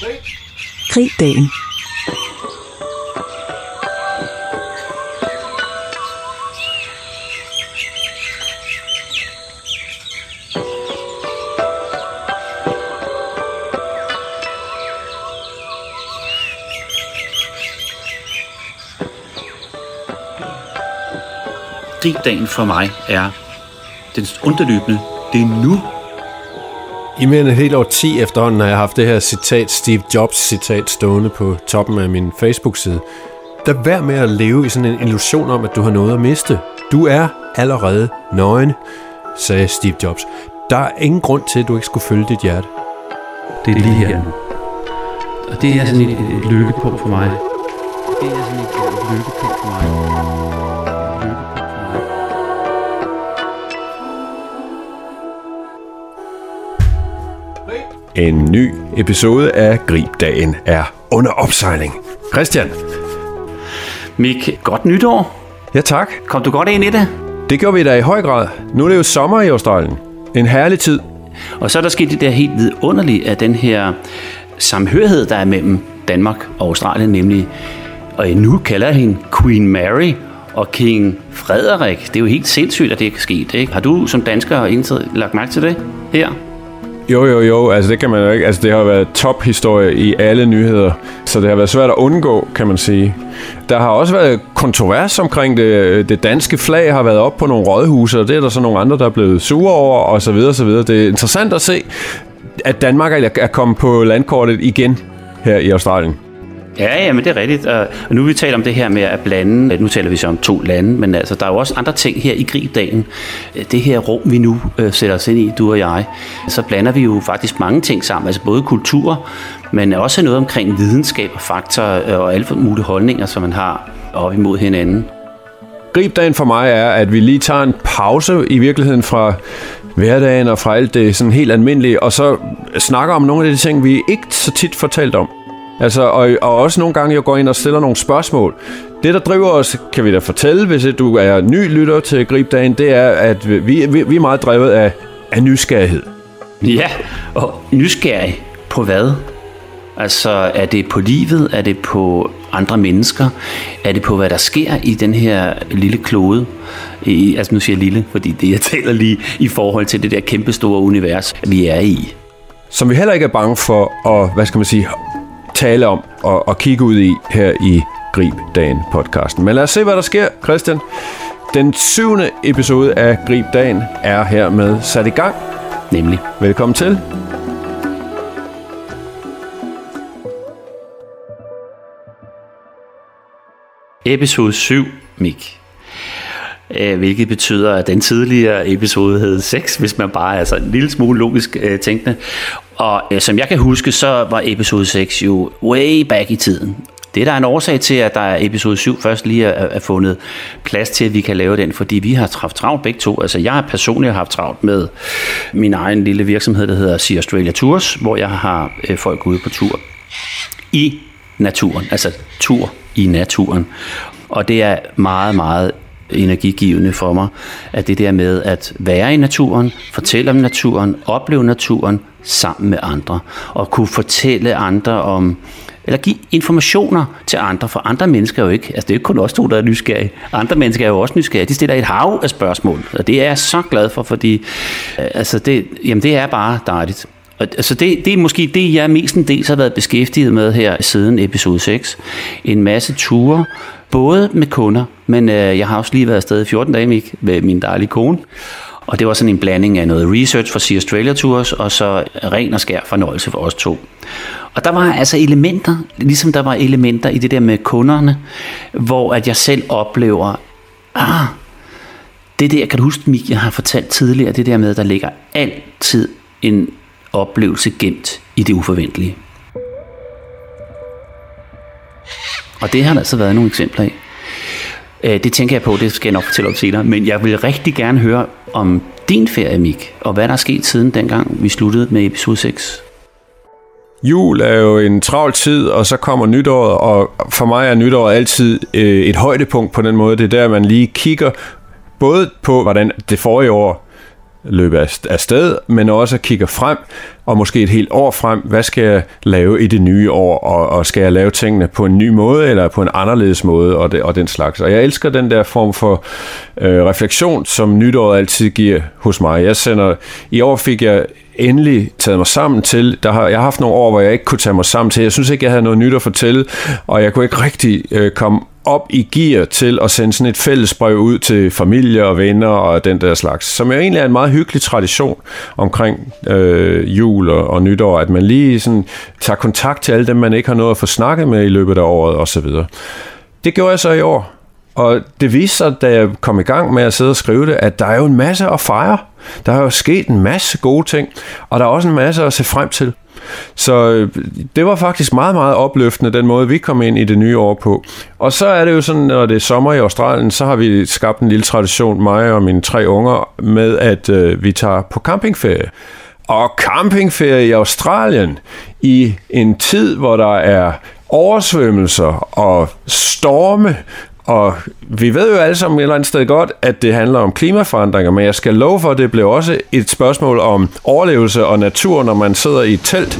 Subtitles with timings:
[0.00, 1.16] Krigdagen.
[1.18, 1.50] dagen.
[22.04, 23.30] Gribdagen for mig er
[24.16, 25.00] den underløbende.
[25.32, 25.93] Det er nu.
[27.20, 30.02] I mere end et helt år 10 efterhånden har jeg haft det her citat, Steve
[30.14, 33.00] Jobs citat, stående på toppen af min Facebook-side.
[33.66, 36.20] Der vær med at leve i sådan en illusion om, at du har noget at
[36.20, 36.58] miste.
[36.92, 38.72] Du er allerede nøgen,
[39.38, 40.26] sagde Steve Jobs.
[40.70, 42.66] Der er ingen grund til, at du ikke skulle følge dit hjerte.
[43.64, 44.30] Det er lige her nu.
[45.48, 47.30] Og det er sådan et, et lykkepunkt for mig.
[48.20, 50.43] Det er sådan et, et lykkepunkt for mig.
[58.16, 61.94] En ny episode af Gribdagen er under opsejling.
[62.32, 62.70] Christian.
[64.16, 65.40] Mik, godt nytår.
[65.74, 66.10] Ja tak.
[66.26, 67.08] Kom du godt ind i det?
[67.50, 68.48] Det gjorde vi da i høj grad.
[68.74, 69.98] Nu er det jo sommer i Australien.
[70.36, 71.00] En herlig tid.
[71.60, 73.92] Og så er der sket det der helt vidunderlige af den her
[74.58, 75.78] samhørighed, der er mellem
[76.08, 77.48] Danmark og Australien, nemlig,
[78.16, 80.12] og nu kalder jeg hende Queen Mary
[80.54, 81.98] og King Frederik.
[81.98, 83.54] Det er jo helt sindssygt, at det er sket.
[83.54, 83.72] Ikke?
[83.72, 85.76] Har du som dansker indtil lagt mærke til det
[86.12, 86.28] her?
[87.08, 87.70] Jo, jo, jo.
[87.70, 88.46] Altså, det kan man jo ikke.
[88.46, 90.90] Altså, det har været tophistorie i alle nyheder.
[91.24, 93.14] Så det har været svært at undgå, kan man sige.
[93.68, 96.08] Der har også været kontrovers omkring det.
[96.08, 98.78] Det danske flag har været op på nogle rådhuse, og det er der så nogle
[98.78, 100.82] andre, der er blevet sure over, og så videre, så videre.
[100.82, 101.82] Det er interessant at se,
[102.64, 104.98] at Danmark er kommet på landkortet igen
[105.44, 106.23] her i Australien.
[106.78, 107.66] Ja, ja, men det er rigtigt.
[107.66, 110.26] Og nu vi taler om det her med at blande, øh, nu taler vi så
[110.26, 113.06] om to lande, men altså, der er jo også andre ting her i gribdagen.
[113.56, 116.04] Øh, det her rum, vi nu øh, sætter os ind i, du og jeg,
[116.48, 119.26] så blander vi jo faktisk mange ting sammen, altså både kultur,
[119.72, 123.90] men også noget omkring videnskab og faktor øh, og alle mulige holdninger, som man har
[124.14, 125.06] op imod hinanden.
[125.92, 129.32] Gribdagen for mig er, at vi lige tager en pause i virkeligheden fra
[129.96, 132.36] hverdagen og fra alt det sådan helt almindelige, og så
[132.78, 135.28] snakker om nogle af de ting, vi ikke så tit fortalt om.
[135.80, 138.54] Altså, og, og også nogle gange, jeg går ind og stiller nogle spørgsmål.
[139.02, 142.72] Det, der driver os, kan vi da fortælle, hvis du er ny lytter til Gribdagen,
[142.72, 144.92] det er, at vi, vi, vi er meget drevet af,
[145.32, 146.02] af nysgerrighed.
[146.62, 146.90] Ja,
[147.34, 149.12] og nysgerrig på hvad?
[149.96, 151.50] Altså, er det på livet?
[151.52, 153.28] Er det på andre mennesker?
[153.84, 156.46] Er det på, hvad der sker i den her lille klode?
[157.02, 160.10] I, altså, nu siger jeg lille, fordi det, jeg taler lige i forhold til det
[160.10, 162.14] der kæmpestore univers, vi er i.
[162.70, 164.88] Som vi heller ikke er bange for at, hvad skal man sige,
[165.64, 167.82] tale om og, og kigge ud i her i
[168.12, 169.44] Grib Dagen podcasten.
[169.44, 170.78] Men lad os se, hvad der sker, Christian.
[171.54, 175.34] Den syvende episode af Grib Dagen er hermed sat i gang.
[175.92, 176.18] Nemlig.
[176.40, 176.98] Velkommen til.
[184.06, 184.84] Episode 7,
[185.16, 185.63] Mik.
[186.70, 190.70] Øh, hvilket betyder, at den tidligere episode hed 6, hvis man bare er sådan en
[190.70, 192.16] lille smule logisk øh, tænkende.
[192.76, 196.76] Og øh, som jeg kan huske, så var episode 6 jo way back i tiden.
[197.14, 199.80] Det er der en årsag til, at der er episode 7 først lige er, er
[199.80, 200.16] fundet
[200.64, 203.20] plads til, at vi kan lave den, fordi vi har haft travlt begge to.
[203.22, 204.88] Altså jeg har personligt haft travlt med
[205.52, 209.38] min egen lille virksomhed, der hedder Sea Australia Tours, hvor jeg har øh, folk ude
[209.44, 209.80] på tur
[210.72, 210.98] i
[211.38, 213.66] naturen, altså tur i naturen.
[214.28, 215.72] Og det er meget, meget
[216.10, 217.28] energigivende for mig,
[217.72, 222.78] at det der med at være i naturen, fortælle om naturen, opleve naturen sammen med
[222.82, 223.18] andre,
[223.54, 225.36] og kunne fortælle andre om,
[225.84, 228.98] eller give informationer til andre, for andre mennesker er jo ikke, altså det er jo
[228.98, 231.74] ikke kun os to, der er nysgerrige, andre mennesker er jo også nysgerrige, de stiller
[231.74, 234.34] et hav af spørgsmål, og det er jeg så glad for, fordi
[234.98, 237.06] øh, altså det, jamen det er bare dejligt.
[237.38, 241.18] Og, altså det, det er måske det, jeg mestendels har været beskæftiget med her siden
[241.18, 241.98] episode 6.
[242.44, 243.44] En masse ture,
[243.94, 247.14] både med kunder, men øh, jeg har også lige været afsted i 14 dage Mik,
[247.20, 248.18] med min dejlige kone.
[248.86, 252.04] Og det var sådan en blanding af noget research for Sea Australia Tours, og så
[252.24, 253.78] ren og skær fornøjelse for os to.
[254.54, 258.18] Og der var altså elementer, ligesom der var elementer i det der med kunderne,
[258.72, 260.40] hvor at jeg selv oplever,
[260.94, 261.26] ah,
[262.38, 264.82] det der, kan du huske, Mik, jeg har fortalt tidligere, det der med, at der
[264.82, 266.08] ligger altid
[266.42, 266.68] en
[267.12, 269.16] oplevelse gemt i det uforventelige.
[272.64, 273.94] Og det har der altså været nogle eksempler af.
[275.04, 277.38] Øh, det tænker jeg på, det skal jeg nok fortælle om senere, men jeg vil
[277.38, 281.48] rigtig gerne høre om din ferie, Mik, og hvad der er sket siden dengang, vi
[281.48, 282.82] sluttede med episode 6.
[284.02, 288.14] Jul er jo en travl tid, og så kommer nytåret, og for mig er nytåret
[288.14, 290.16] altid øh, et højdepunkt på den måde.
[290.16, 291.30] Det er der, man lige kigger
[291.98, 293.83] både på, hvordan det forrige år
[294.44, 296.78] løbe afsted, men også kigger frem,
[297.26, 300.68] og måske et helt år frem, hvad skal jeg lave i det nye år, og,
[300.68, 303.92] og skal jeg lave tingene på en ny måde, eller på en anderledes måde, og,
[303.92, 304.60] det, og den slags.
[304.60, 306.04] Og jeg elsker den der form for
[306.60, 309.44] øh, refleksion, som nytåret altid giver hos mig.
[309.44, 309.94] Jeg sender,
[310.30, 311.04] I år fik jeg
[311.36, 312.98] endelig taget mig sammen til.
[313.02, 315.02] Der har, jeg har haft nogle år, hvor jeg ikke kunne tage mig sammen til.
[315.02, 316.44] Jeg synes ikke, jeg havde noget nyt at fortælle,
[316.86, 320.36] og jeg kunne ikke rigtig øh, komme op i gear til at sende sådan et
[320.36, 324.12] fællesbrev ud til familie og venner og den der slags, som jo egentlig er en
[324.12, 325.16] meget hyggelig tradition
[325.56, 328.84] omkring øh, jul og, og nytår, at man lige sådan
[329.20, 331.78] tager kontakt til alle dem, man ikke har noget at få snakket med i løbet
[331.78, 332.46] af året osv.
[333.44, 334.34] Det gjorde jeg så i år,
[334.74, 337.52] og det viste sig, da jeg kom i gang med at sidde og skrive det,
[337.52, 338.98] at der er jo en masse at fejre.
[339.46, 341.08] Der er jo sket en masse gode ting,
[341.50, 342.92] og der er også en masse at se frem til.
[343.54, 344.08] Så øh,
[344.56, 347.54] det var faktisk meget, meget opløftende, den måde, vi kom ind i det nye år
[347.54, 347.84] på.
[348.18, 350.86] Og så er det jo sådan, når det er sommer i Australien, så har vi
[350.86, 355.00] skabt en lille tradition, mig og mine tre unger, med at øh, vi tager på
[355.00, 355.70] campingferie.
[356.28, 358.38] Og campingferie i Australien
[358.80, 360.72] i en tid, hvor der er
[361.08, 363.76] oversvømmelser og storme
[364.26, 367.32] og vi ved jo alle sammen et eller andet sted godt, at det handler om
[367.32, 371.58] klimaforandringer, men jeg skal love for, at det blev også et spørgsmål om overlevelse og
[371.58, 373.18] natur, når man sidder i et telt,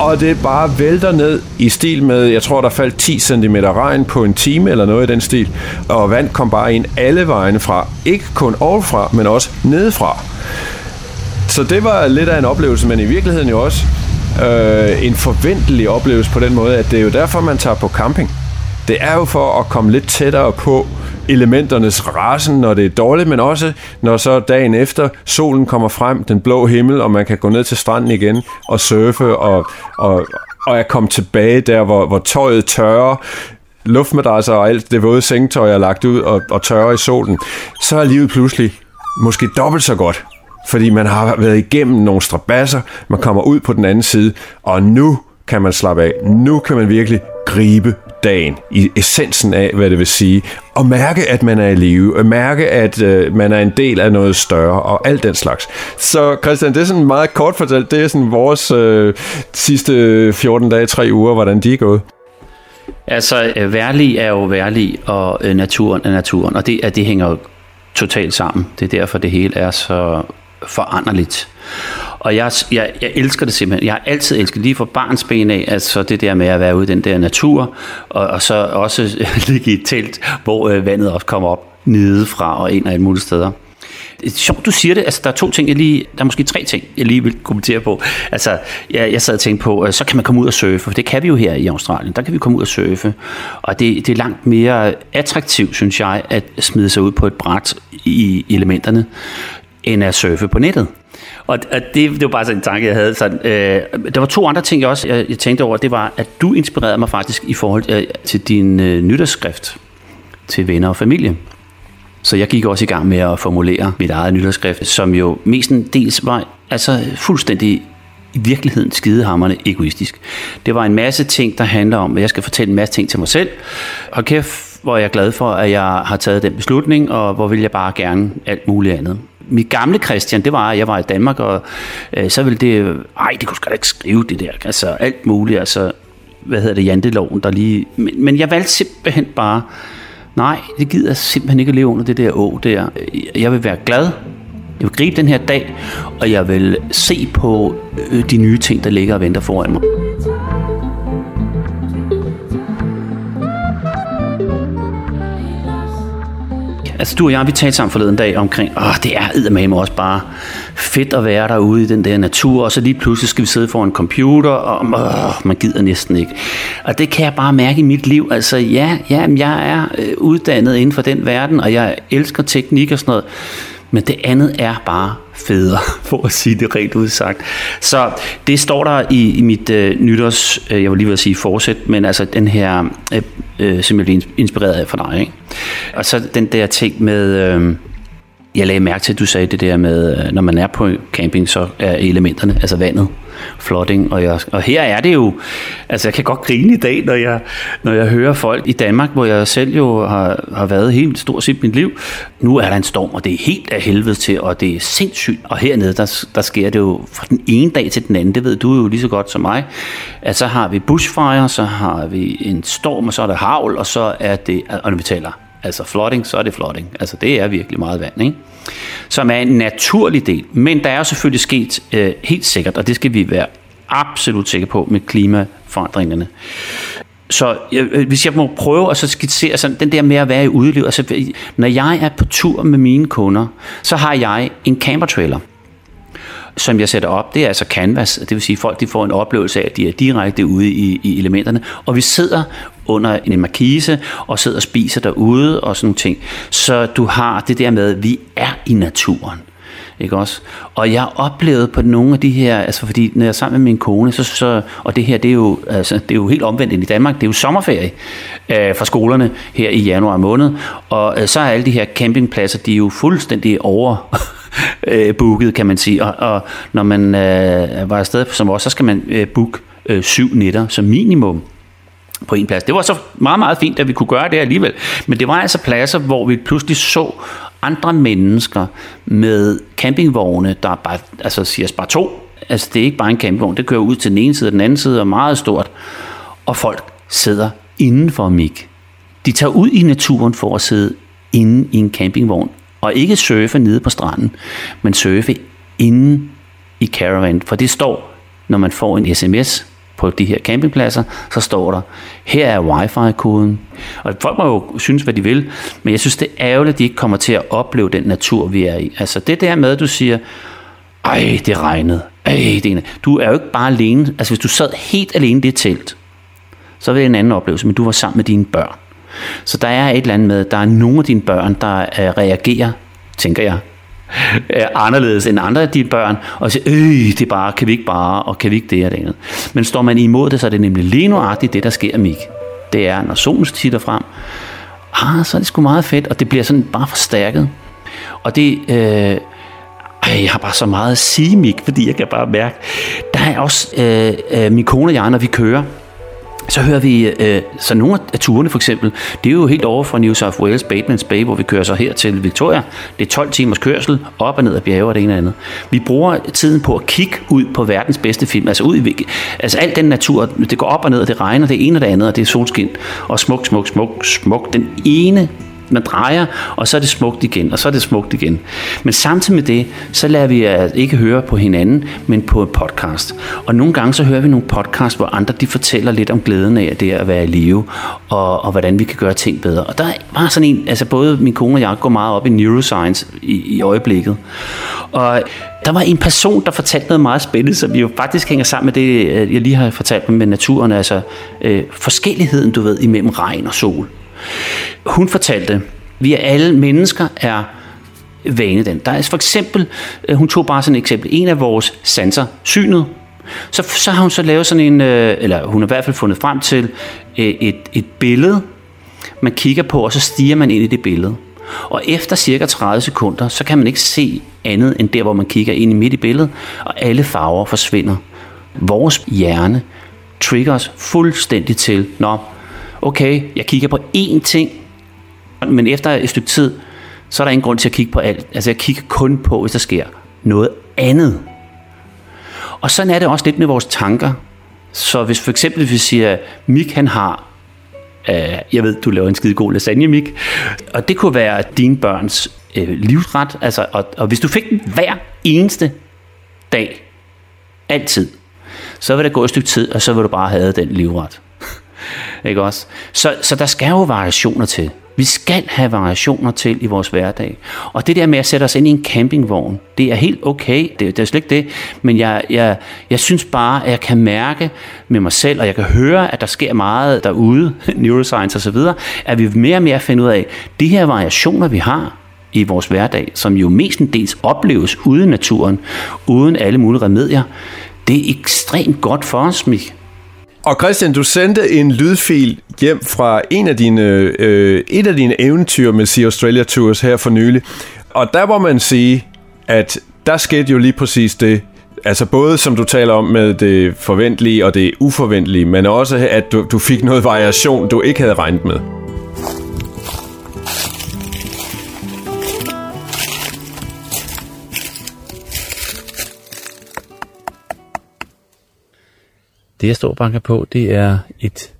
[0.00, 4.04] og det bare vælter ned i stil med, jeg tror, der faldt 10 cm regn
[4.04, 5.48] på en time eller noget i den stil,
[5.88, 7.86] og vand kom bare ind alle vejene fra.
[8.04, 10.18] Ikke kun ovenfra, men også nedefra.
[11.48, 13.84] Så det var lidt af en oplevelse, men i virkeligheden jo også
[14.44, 17.88] øh, en forventelig oplevelse på den måde, at det er jo derfor, man tager på
[17.88, 18.30] camping.
[18.90, 20.86] Det er jo for at komme lidt tættere på
[21.28, 23.72] elementernes rasen, når det er dårligt, men også
[24.02, 27.64] når så dagen efter solen kommer frem, den blå himmel, og man kan gå ned
[27.64, 29.66] til stranden igen og surfe og,
[29.98, 30.26] og,
[30.66, 33.16] og er kommet tilbage der, hvor, hvor tøjet tørrer,
[33.84, 37.38] luftmadrasser og alt det våde sengetøj er lagt ud og, og tørrer i solen,
[37.82, 38.72] så er livet pludselig
[39.22, 40.24] måske dobbelt så godt.
[40.68, 44.32] Fordi man har været igennem nogle strabasser, man kommer ud på den anden side,
[44.62, 46.12] og nu kan man slappe af.
[46.24, 47.94] Nu kan man virkelig gribe
[48.24, 50.42] dagen, i essensen af, hvad det vil sige,
[50.74, 54.00] og mærke, at man er i live, og mærke, at øh, man er en del
[54.00, 55.68] af noget større, og alt den slags.
[55.98, 59.14] Så Christian, det er sådan meget kort fortalt, det er sådan vores øh,
[59.52, 62.00] sidste øh, 14 dage, 3 uger, hvordan de er gået.
[63.06, 67.06] Altså, øh, værlig er jo værlig, og øh, naturen er naturen, og det, at det
[67.06, 67.38] hænger jo
[67.94, 68.66] totalt sammen.
[68.78, 70.22] Det er derfor, det hele er så
[70.66, 71.48] foranderligt.
[72.20, 73.86] Og jeg, jeg, jeg elsker det simpelthen.
[73.86, 76.76] Jeg har altid elsket lige fra barns ben af, altså det der med at være
[76.76, 77.74] ude i den der natur,
[78.08, 82.62] og, og så også ligge i et telt, hvor øh, vandet også kommer op nedefra
[82.62, 83.50] og ind og et muligt steder.
[84.20, 85.00] Det er sjovt, du siger det.
[85.04, 86.04] Altså, der er to ting, jeg lige...
[86.14, 88.00] Der er måske tre ting, jeg lige vil kommentere på.
[88.32, 88.58] Altså,
[88.90, 90.90] jeg, jeg sad og tænkte på, øh, så kan man komme ud og surfe, for
[90.90, 92.12] det kan vi jo her i Australien.
[92.16, 93.14] Der kan vi komme ud og surfe.
[93.62, 97.34] Og det, det er langt mere attraktivt, synes jeg, at smide sig ud på et
[97.34, 97.74] bræt
[98.04, 99.06] i elementerne,
[99.84, 100.86] end at surfe på nettet.
[101.50, 103.14] Og, og det, det var bare sådan en tanke, jeg havde.
[103.14, 105.76] Sådan, øh, der var to andre ting, jeg også jeg, jeg tænkte over.
[105.76, 109.76] Det var, at du inspirerede mig faktisk i forhold øh, til din øh, nytårsskrift
[110.48, 111.36] til venner og familie.
[112.22, 115.72] Så jeg gik også i gang med at formulere mit eget nytårsskrift, som jo mest
[115.92, 117.82] dels var altså fuldstændig
[118.34, 120.20] i virkeligheden skidehammerne egoistisk.
[120.66, 123.08] Det var en masse ting, der handler om, at jeg skal fortælle en masse ting
[123.08, 123.48] til mig selv.
[124.12, 127.48] Og kæft, hvor jeg er glad for, at jeg har taget den beslutning, og hvor
[127.48, 130.98] vil jeg bare gerne alt muligt andet mit gamle Christian, det var, at jeg var
[130.98, 131.62] i Danmark, og
[132.16, 135.26] øh, så ville det, ej, det kunne sgu da ikke skrive det der, altså alt
[135.26, 135.92] muligt, altså,
[136.40, 139.62] hvad hedder det, janteloven, der lige, men, men jeg valgte simpelthen bare,
[140.36, 142.88] nej, det gider jeg simpelthen ikke at leve under det der å der.
[143.34, 144.04] Jeg vil være glad,
[144.80, 145.74] jeg vil gribe den her dag,
[146.20, 147.74] og jeg vil se på
[148.12, 150.09] øh, de nye ting, der ligger og venter foran mig.
[157.00, 159.92] Altså du og jeg, vi talte sammen forleden dag omkring, åh, det er eddermame også
[159.92, 160.20] bare
[160.74, 163.68] fedt at være derude i den der natur, og så lige pludselig skal vi sidde
[163.68, 166.32] foran en computer, og åh, man gider næsten ikke.
[166.84, 168.28] Og det kan jeg bare mærke i mit liv.
[168.32, 172.92] Altså ja, ja jeg er øh, uddannet inden for den verden, og jeg elsker teknik
[172.92, 173.24] og sådan noget.
[173.90, 175.14] Men det andet er bare
[175.46, 175.78] federe,
[176.08, 177.40] for at sige det rent udsagt.
[177.80, 178.10] Så
[178.46, 181.88] det står der i, i mit øh, nytårs, øh, jeg vil lige vil sige forsæt,
[181.88, 183.22] men altså den her, øh,
[183.58, 185.20] øh, simpelthen inspireret af for dig.
[185.20, 185.32] Ikke?
[185.94, 187.76] Og så den der ting med, øh,
[188.54, 190.90] jeg lagde mærke til, at du sagde det der med, øh, når man er på
[191.12, 193.08] camping, så er elementerne, altså vandet,
[193.58, 194.12] flooding.
[194.12, 195.34] Og, jeg, og her er det jo,
[195.88, 197.40] altså jeg kan godt grine i dag, når jeg,
[197.82, 201.44] når jeg hører folk i Danmark, hvor jeg selv jo har, har været helt stort
[201.44, 201.90] set mit liv.
[202.40, 204.80] Nu er der en storm, og det er helt af helvede til, og det er
[204.80, 205.40] sindssygt.
[205.44, 208.44] Og hernede, der, der sker det jo fra den ene dag til den anden, det
[208.44, 209.64] ved du jo lige så godt som mig,
[210.22, 213.76] at så har vi bushfire, så har vi en storm, og så er der havl,
[213.76, 215.30] og så er det, og når vi taler
[215.62, 216.88] altså flooding, så er det flooding.
[217.00, 218.36] Altså det er virkelig meget vand, ikke?
[219.08, 220.44] Som er en naturlig del.
[220.52, 223.46] Men der er jo selvfølgelig sket øh, helt sikkert, og det skal vi være
[223.88, 226.26] absolut sikre på med klimaforandringerne.
[227.30, 230.28] Så jeg, øh, hvis jeg må prøve at så skitsere sådan, den der med at
[230.28, 231.26] være i udeliv, altså øh,
[231.56, 233.46] når jeg er på tur med mine kunder,
[233.82, 235.38] så har jeg en camper trailer
[236.56, 239.04] som jeg sætter op, det er altså canvas, det vil sige, at folk de får
[239.04, 242.42] en oplevelse af, at de er direkte ude i, i elementerne, og vi sidder
[242.90, 246.18] under en markise og sidder og spiser derude og sådan nogle ting.
[246.50, 249.38] Så du har det der med, at vi er i naturen.
[250.00, 250.40] Ikke også?
[250.74, 253.60] Og jeg har oplevet på nogle af de her, altså fordi når jeg er sammen
[253.60, 256.28] med min kone, så, så, og det her, det er, jo, altså, det er jo
[256.28, 257.90] helt omvendt end i Danmark, det er jo sommerferie
[258.48, 260.50] øh, fra skolerne her i januar måned,
[260.88, 264.16] og øh, så er alle de her campingpladser, de er jo fuldstændig over
[264.86, 266.04] øh, booket, kan man sige.
[266.04, 266.42] Og, og
[266.72, 270.68] når man øh, var afsted som os, så skal man øh, booke øh, syv nætter
[270.68, 271.42] som minimum
[272.26, 272.64] på en plads.
[272.64, 274.72] Det var så meget, meget fint, at vi kunne gøre det alligevel.
[275.06, 277.14] Men det var altså pladser, hvor vi pludselig så
[277.62, 278.66] andre mennesker
[279.06, 282.30] med campingvogne, der bare, altså siger bare to.
[282.48, 284.52] Altså det er ikke bare en campingvogn, det kører ud til den ene side og
[284.52, 285.70] den anden side, og meget stort.
[286.46, 288.52] Og folk sidder indenfor mig.
[289.26, 290.94] De tager ud i naturen for at sidde
[291.32, 292.50] inde i en campingvogn
[292.80, 294.36] og ikke surfe nede på stranden,
[294.82, 295.36] men surfe
[295.78, 296.28] inde
[296.80, 297.42] i caravan.
[297.42, 298.14] For det står,
[298.48, 299.66] når man får en sms
[300.00, 301.02] på de her campingpladser,
[301.32, 301.80] så står der,
[302.24, 303.60] her er wifi-koden.
[304.02, 305.50] Og folk må jo synes, hvad de vil,
[305.82, 308.46] men jeg synes, det er ærgerligt, at de ikke kommer til at opleve den natur,
[308.46, 308.96] vi er i.
[308.98, 310.18] Altså det der med, at du siger,
[311.04, 312.02] ej, det regnede.
[312.24, 312.82] Ej, det ene.
[313.02, 314.14] Du er jo ikke bare alene.
[314.18, 315.96] Altså hvis du sad helt alene i det telt,
[316.78, 318.76] så vil det en anden oplevelse, men du var sammen med dine børn.
[319.44, 321.80] Så der er et eller andet med, at der er nogle af dine børn, der
[321.80, 322.72] øh, reagerer,
[323.16, 323.58] tænker jeg,
[324.48, 326.74] er anderledes end andre af dine børn, og siger, øh,
[327.18, 329.14] det er bare, kan vi ikke bare, og kan vi ikke det og det andet.
[329.52, 332.16] Men står man imod det, så er det nemlig lige nuagtigt det, der sker, Mik.
[332.72, 334.02] Det er, når solen titter frem,
[334.92, 337.48] ah, så er det sgu meget fedt, og det bliver sådan bare forstærket.
[338.22, 339.16] Og det, øh,
[340.02, 342.56] ej, jeg har bare så meget at sige, Mik, fordi jeg kan bare mærke,
[343.14, 345.62] der er også øh, øh, min kone og jeg, når vi kører,
[346.50, 348.92] så hører vi, øh, så nogle af turene for eksempel,
[349.24, 351.74] det er jo helt over fra New South Wales, Batemans Bay, hvor vi kører så
[351.74, 352.62] her til Victoria.
[352.98, 355.32] Det er 12 timers kørsel, op og ned af bjerge og det ene og andet.
[355.70, 359.06] Vi bruger tiden på at kigge ud på verdens bedste film, altså ud i,
[359.38, 361.80] altså al den natur, det går op og ned, og det regner, det ene og
[361.80, 362.68] det andet, og det er solskin,
[363.08, 364.52] og smuk, smuk, smuk, smuk.
[364.52, 365.28] Den ene
[365.72, 368.40] man drejer, og så er det smukt igen, og så er det smukt igen.
[368.82, 370.46] Men samtidig med det, så lader vi
[370.80, 373.14] ikke høre på hinanden, men på en podcast.
[373.46, 376.58] Og nogle gange så hører vi nogle podcast, hvor andre de fortæller lidt om glæden
[376.58, 377.64] af det at være i live,
[378.08, 379.64] og, og hvordan vi kan gøre ting bedre.
[379.64, 382.30] Og der var sådan en, altså både min kone og jeg går meget op i
[382.30, 384.16] neuroscience i, i øjeblikket.
[384.92, 385.22] Og
[385.64, 388.72] der var en person, der fortalte noget meget spændende, som jo faktisk hænger sammen med
[388.72, 391.00] det, øh, jeg lige har fortalt med naturen, altså
[391.42, 393.88] øh, forskelligheden, du ved, imellem regn og sol.
[394.86, 395.62] Hun fortalte,
[395.98, 397.44] vi er alle mennesker er
[398.24, 398.78] vane den.
[398.78, 399.66] Der er for eksempel,
[400.08, 402.86] øh, hun tog bare sådan et eksempel, en af vores sanser, synet,
[403.50, 405.96] så, så har hun så lavet sådan en, øh, eller hun har i hvert fald
[405.96, 406.68] fundet frem til
[407.18, 408.42] øh, et, et billede,
[409.20, 411.16] man kigger på, og så stiger man ind i det billede.
[411.70, 415.26] Og efter cirka 30 sekunder, så kan man ikke se andet end der, hvor man
[415.26, 416.30] kigger ind i midt i billedet,
[416.64, 417.96] og alle farver forsvinder.
[418.54, 419.62] Vores hjerne
[420.20, 422.34] trigger os fuldstændig til, når
[422.82, 424.50] okay, jeg kigger på én ting,
[425.48, 426.58] men efter et stykke tid,
[427.10, 428.26] så er der ingen grund til at kigge på alt.
[428.34, 429.86] Altså jeg kigger kun på, hvis der sker
[430.22, 431.20] noget andet.
[432.60, 434.12] Og sådan er det også lidt med vores tanker.
[434.72, 437.24] Så hvis for eksempel vi siger, Mik han har,
[438.08, 440.14] øh, jeg ved, du laver en skide god lasagne, Mik,
[440.74, 444.60] og det kunne være din børns øh, livsret, altså, og, og hvis du fik den
[444.74, 444.94] hver
[445.24, 445.72] eneste
[446.52, 446.82] dag,
[447.68, 448.08] altid,
[448.80, 451.20] så vil der gå et stykke tid, og så vil du bare have den livret.
[452.24, 452.66] Ikke også?
[452.92, 454.70] Så, så der skal jo variationer til.
[454.96, 457.38] Vi skal have variationer til i vores hverdag.
[457.72, 460.68] Og det der med at sætte os ind i en campingvogn, det er helt okay.
[460.78, 461.46] Det, det er slet ikke det.
[461.82, 462.56] Men jeg, jeg,
[462.90, 464.50] jeg synes bare, at jeg kan mærke
[464.88, 468.58] med mig selv, og jeg kan høre, at der sker meget derude, neuroscience osv.,
[469.04, 470.26] at vi mere og mere finder ud af,
[470.60, 471.96] de her variationer, vi har,
[472.32, 475.58] i vores hverdag, som jo mestendels opleves uden naturen,
[476.06, 477.22] uden alle mulige remedier,
[477.88, 479.74] det er ekstremt godt for os, Mik.
[480.44, 483.82] Og Christian, du sendte en lydfil hjem fra en af dine,
[484.18, 487.42] øh, et af dine eventyr med Sea Australia Tours her for nylig.
[487.90, 489.06] Og der må man sige,
[489.48, 491.42] at der skete jo lige præcis det,
[491.84, 496.32] Altså både som du taler om med det forventelige og det uforventelige, men også at
[496.32, 498.56] du, du fik noget variation, du ikke havde regnet med.
[509.60, 511.54] Det jeg står og banker på, det er et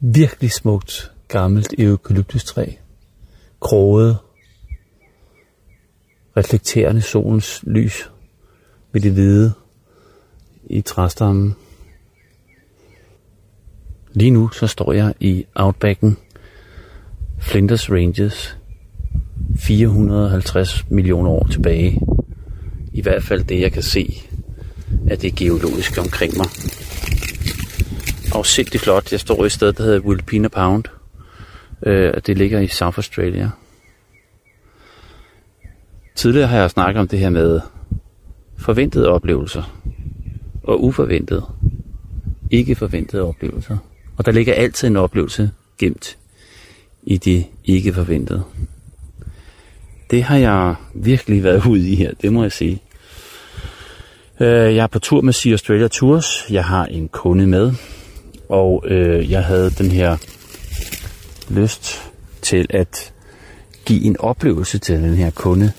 [0.00, 2.72] virkelig smukt gammelt eukalyptustræ.
[3.60, 4.16] Kroget.
[6.36, 8.10] reflekterende solens lys
[8.92, 9.52] med det hvide
[10.66, 11.54] i træstammen.
[14.12, 16.16] Lige nu så står jeg i Outbacken,
[17.38, 18.56] Flinders Ranges,
[19.58, 22.00] 450 millioner år tilbage.
[22.92, 24.22] I hvert fald det, jeg kan se
[25.10, 26.46] af det geologiske omkring mig.
[28.36, 29.12] Afsindigt flot.
[29.12, 30.84] Jeg står i et sted, der hedder Wilpina Pound.
[31.86, 33.50] Øh, det ligger i South Australia.
[36.14, 37.60] Tidligere har jeg snakket om det her med
[38.58, 39.80] forventede oplevelser
[40.62, 41.46] og uforventede,
[42.50, 43.78] ikke forventede oplevelser.
[44.16, 46.18] Og der ligger altid en oplevelse gemt
[47.02, 48.42] i det ikke forventede.
[50.10, 52.82] Det har jeg virkelig været ude i her, det må jeg sige.
[54.40, 56.50] Øh, jeg er på tur med Sea Australia Tours.
[56.50, 57.72] Jeg har en kunde med,
[58.48, 60.16] og øh, jeg havde den her
[61.48, 62.12] lyst
[62.42, 63.12] til at
[63.84, 65.72] give en oplevelse til den her kunde,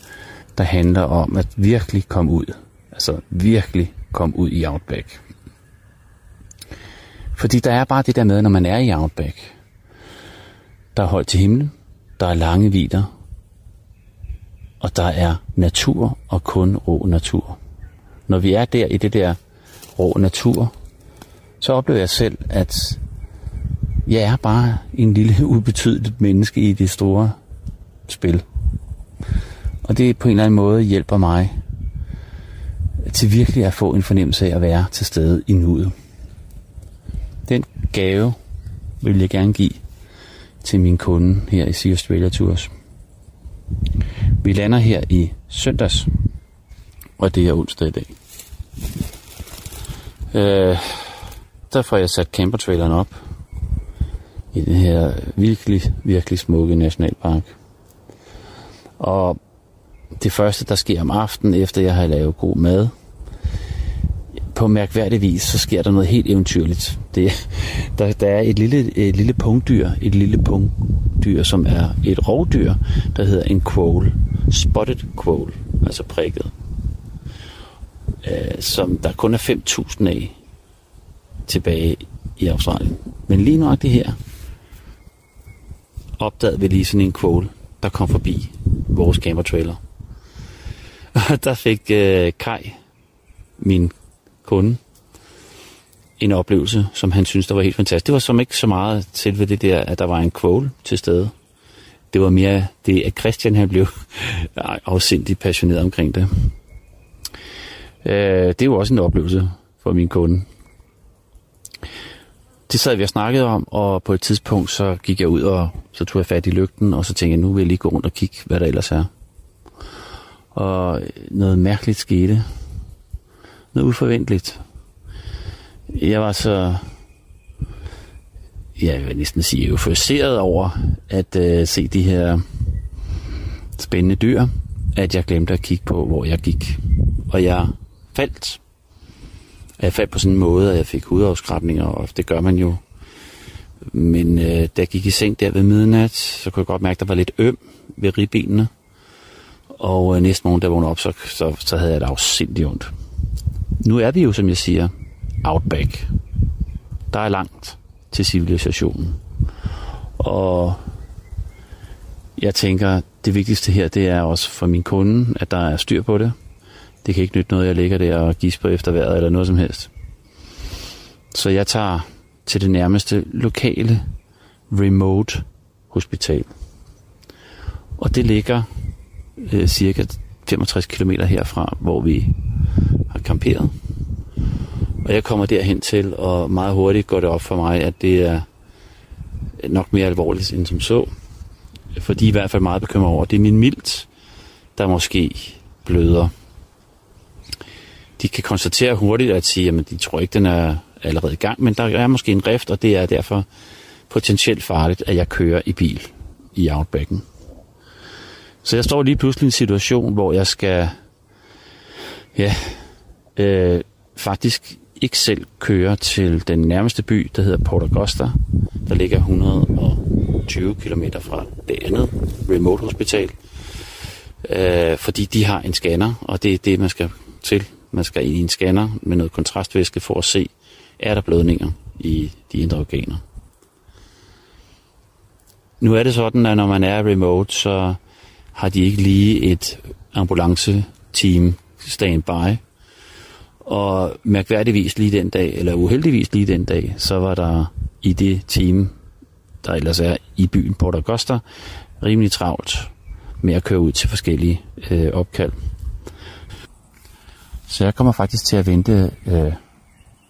[0.57, 2.53] der handler om at virkelig komme ud.
[2.91, 5.21] Altså virkelig komme ud i Outback.
[7.37, 9.53] Fordi der er bare det der med, når man er i Outback.
[10.97, 11.71] Der er højt til himlen,
[12.19, 13.17] der er lange vider,
[14.79, 17.57] og der er natur og kun rå natur.
[18.27, 19.35] Når vi er der i det der
[19.99, 20.73] rå natur,
[21.59, 22.99] så oplevede jeg selv, at
[24.07, 27.31] jeg er bare en lille ubetydeligt menneske i det store
[28.07, 28.43] spil.
[29.83, 31.53] Og det på en eller anden måde hjælper mig
[33.13, 35.91] til virkelig at få en fornemmelse af at være til stede i nuet.
[37.49, 38.33] Den gave
[39.01, 39.71] vil jeg gerne give
[40.63, 42.71] til min kunde her i Sea Australia Tours.
[44.43, 46.07] Vi lander her i søndags,
[47.17, 48.05] og det er onsdag i dag.
[50.33, 50.77] Øh,
[51.73, 53.07] der får jeg sat campertraileren op
[54.53, 57.43] i den her virkelig, virkelig smukke nationalpark.
[58.99, 59.37] Og
[60.23, 62.87] det første, der sker om aftenen, efter jeg har lavet god mad,
[64.55, 66.99] på mærkværdig vis, så sker der noget helt eventyrligt.
[67.15, 67.49] Det,
[67.97, 72.73] der, der er et lille, et lille punktdyr, et lille punktdyr, som er et rovdyr,
[73.15, 74.13] der hedder en quoll.
[74.51, 75.53] Spotted quoll,
[75.85, 76.51] altså prikket.
[78.27, 80.36] Øh, som der kun er 5.000 af
[81.47, 81.95] tilbage
[82.37, 82.97] i Australien.
[83.27, 84.11] Men lige nøjagtigt her,
[86.19, 87.49] opdagede vi lige sådan en quoll,
[87.83, 88.49] der kom forbi
[88.87, 89.75] vores camper trailer.
[91.13, 92.73] Og der fik øh, Kai,
[93.57, 93.91] min
[94.43, 94.77] kunde,
[96.19, 98.05] en oplevelse, som han synes der var helt fantastisk.
[98.05, 100.69] Det var som ikke så meget til ved det der, at der var en quoll
[100.83, 101.29] til stede.
[102.13, 103.87] Det var mere det, at Christian han blev
[104.85, 106.27] afsindigt passioneret omkring det.
[108.05, 109.49] Øh, det var også en oplevelse
[109.83, 110.41] for min kunde.
[112.71, 115.69] Det sad vi og snakkede om, og på et tidspunkt så gik jeg ud, og
[115.91, 117.89] så tog jeg fat i lygten, og så tænkte jeg, nu vil jeg lige gå
[117.89, 119.03] rundt og kigge, hvad der ellers er.
[120.49, 121.01] Og
[121.31, 122.43] noget mærkeligt skete.
[123.73, 124.61] Noget uforventeligt.
[126.01, 126.75] Jeg var så,
[128.81, 130.69] ja, jeg vil næsten sige, euforiseret over
[131.09, 132.39] at øh, se de her
[133.79, 134.47] spændende dyr,
[134.97, 136.79] at jeg glemte at kigge på, hvor jeg gik.
[137.31, 137.67] Og jeg
[138.13, 138.59] faldt.
[139.81, 142.75] Jeg faldt på sådan en måde, at jeg fik hudafskrabninger, og det gør man jo.
[143.91, 146.95] Men øh, da jeg gik i seng der ved midnat, så kunne jeg godt mærke,
[146.95, 147.57] at der var lidt øm
[147.97, 148.67] ved ribbenene.
[149.69, 152.67] Og øh, næste morgen, da jeg vågnede op, så, så, så havde jeg det afsindigt
[152.67, 152.91] ondt.
[153.85, 154.87] Nu er vi jo, som jeg siger,
[155.43, 156.07] outback.
[157.13, 157.77] Der er langt
[158.11, 159.15] til civilisationen.
[160.17, 160.73] Og
[162.41, 166.01] jeg tænker, det vigtigste her, det er også for min kunde, at der er styr
[166.01, 166.33] på det.
[167.07, 169.57] Det kan ikke nytte noget, jeg ligger der og gisper efter vejret eller noget som
[169.57, 169.91] helst.
[171.35, 171.99] Så jeg tager
[172.45, 174.03] til det nærmeste lokale
[174.71, 175.43] remote
[175.87, 176.43] hospital.
[177.97, 178.61] Og det ligger
[179.53, 180.05] øh, cirka
[180.49, 182.27] 65 km herfra, hvor vi
[183.09, 183.69] har kamperet.
[185.05, 188.25] Og jeg kommer derhen til, og meget hurtigt går det op for mig, at det
[188.25, 188.41] er
[189.69, 191.09] nok mere alvorligt end som så.
[191.99, 194.07] Fordi i hvert fald meget bekymret over, det er min milt,
[194.77, 196.29] der måske bløder
[198.21, 201.63] de kan konstatere hurtigt at sige, at de tror ikke, den er allerede i gang,
[201.63, 203.45] men der er måske en rift, og det er derfor
[204.09, 206.07] potentielt farligt, at jeg kører i bil
[206.55, 207.23] i Outbacken.
[208.63, 210.89] Så jeg står lige pludselig i en situation, hvor jeg skal
[212.37, 212.55] ja,
[213.37, 213.81] øh,
[214.15, 218.29] faktisk ikke selv køre til den nærmeste by, der hedder Port Augusta,
[218.87, 222.09] der ligger 120 km fra det andet
[222.49, 223.29] remote hospital,
[224.49, 227.09] øh, fordi de har en scanner, og det er det, man skal
[227.43, 230.49] til man skal i en scanner med noget kontrastvæske for at se,
[230.99, 233.15] er der blødninger i de indre organer.
[235.79, 237.93] Nu er det sådan, at når man er remote, så
[238.51, 239.79] har de ikke lige et
[240.13, 242.57] ambulance-team standby.
[243.59, 247.65] Og mærkværdigvis lige den dag, eller uheldigvis lige den dag, så var der
[248.01, 248.89] i det team,
[249.65, 251.39] der ellers er i byen Port Augusta,
[252.03, 252.91] rimelig travlt
[253.41, 255.51] med at køre ud til forskellige øh, opkald.
[257.77, 259.53] Så jeg kommer faktisk til at vente øh,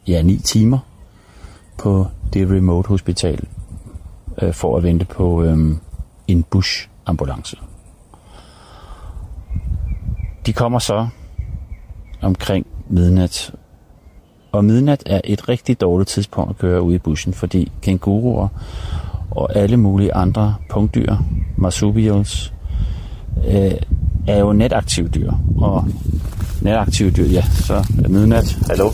[0.08, 0.80] ja, 9 timer
[1.78, 3.48] på det remote hospital
[4.42, 5.58] øh, for at vente på øh,
[6.28, 7.58] en Bush-ambulance.
[10.46, 11.08] De kommer så
[12.22, 13.56] omkring midnat.
[14.52, 18.48] Og midnat er et rigtig dårligt tidspunkt at køre ud i bussen, fordi kænguruer
[19.32, 21.16] og alle mulige andre punktdyr,
[21.58, 22.54] marsupials,
[23.48, 23.72] øh,
[24.28, 25.32] er jo netaktive dyr.
[25.58, 25.86] Og
[26.62, 28.92] nataktive dyr, ja, så er midnat, hallo,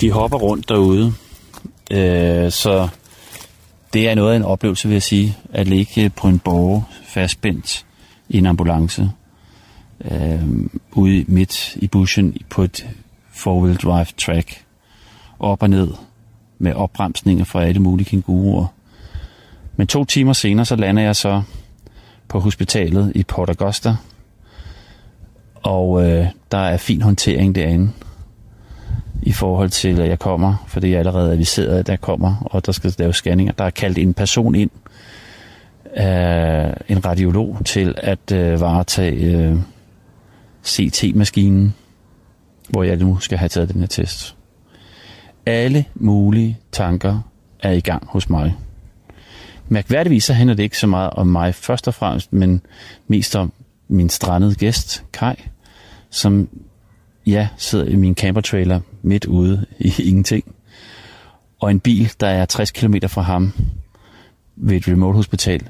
[0.00, 1.12] de hopper rundt derude.
[1.90, 2.88] Øh, så
[3.92, 7.86] det er noget af en oplevelse, vil jeg sige, at ligge på en borg fastspændt
[8.28, 9.10] i en ambulance
[10.04, 10.42] øh,
[10.92, 12.86] ude midt i bushen på et
[13.32, 14.64] four-wheel drive track.
[15.38, 15.88] Op og ned
[16.58, 18.66] med opbremsninger fra alle mulige kænguruer.
[19.76, 21.42] Men to timer senere, så lander jeg så
[22.28, 23.96] på hospitalet i Port Augusta,
[25.54, 27.90] og øh, der er fin håndtering derinde
[29.22, 32.66] i forhold til, at jeg kommer, for det er allerede aviseret, at jeg kommer, og
[32.66, 33.52] der skal laves scanninger.
[33.52, 34.70] Der er kaldt en person ind,
[35.96, 39.56] øh, en radiolog, til at øh, varetage øh,
[40.66, 41.74] CT-maskinen,
[42.68, 44.36] hvor jeg nu skal have taget den her test.
[45.46, 47.20] Alle mulige tanker
[47.62, 48.54] er i gang hos mig.
[49.68, 52.60] Mærkværdigvis så handler det ikke så meget om mig først og fremmest, men
[53.08, 53.52] mest om
[53.88, 55.34] min strandede gæst, Kai,
[56.10, 56.48] som
[57.26, 60.54] ja, sidder i min campertrailer midt ude i ingenting.
[61.60, 63.52] Og en bil, der er 60 km fra ham
[64.56, 65.68] ved et remote hospital,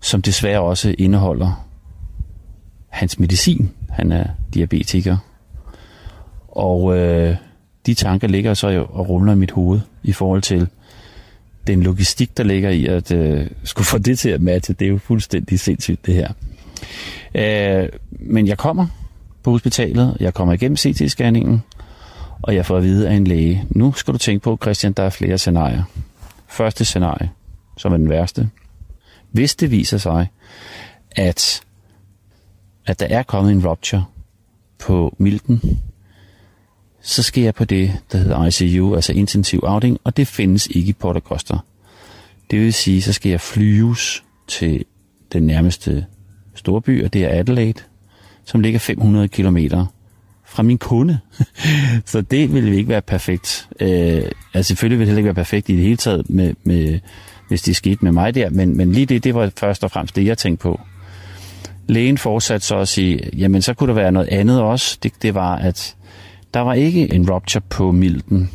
[0.00, 1.66] som desværre også indeholder
[2.88, 3.70] hans medicin.
[3.90, 5.16] Han er diabetiker.
[6.48, 7.36] Og øh,
[7.86, 10.68] de tanker ligger så jo og rumler i mit hoved i forhold til
[11.66, 14.74] den logistik, der ligger i at øh, skulle få det til at matche.
[14.74, 16.32] Det er jo fuldstændig sindssygt, det her.
[17.34, 18.86] Øh, men jeg kommer
[19.42, 21.58] på hospitalet, jeg kommer igennem CT-scanningen,
[22.42, 25.02] og jeg får at vide af en læge, nu skal du tænke på, Christian, der
[25.02, 25.82] er flere scenarier.
[26.48, 27.30] Første scenarie,
[27.76, 28.50] som er den værste.
[29.32, 30.26] Hvis det viser sig,
[31.10, 31.62] at,
[32.86, 34.04] at der er kommet en rupture
[34.78, 35.80] på milten,
[37.02, 40.88] så skal jeg på det, der hedder ICU, altså intensiv afdeling, og det findes ikke
[40.88, 41.46] i Port
[42.50, 44.84] Det vil sige, så skal jeg flyves til
[45.32, 46.06] den nærmeste
[46.54, 47.82] storby, og det er Adelaide,
[48.50, 49.56] som ligger 500 km
[50.44, 51.18] fra min kunde.
[52.04, 53.68] så det ville ikke være perfekt.
[53.80, 54.22] Øh,
[54.54, 57.00] altså selvfølgelig ville det ikke være perfekt i det hele taget, med, med,
[57.48, 60.16] hvis det skete med mig der, men, men lige det, det var først og fremmest
[60.16, 60.80] det, jeg tænkte på.
[61.88, 64.98] Lægen fortsatte så at sige, jamen så kunne der være noget andet også.
[65.02, 65.96] Det, det var, at
[66.54, 68.50] der var ikke en rupture på milten,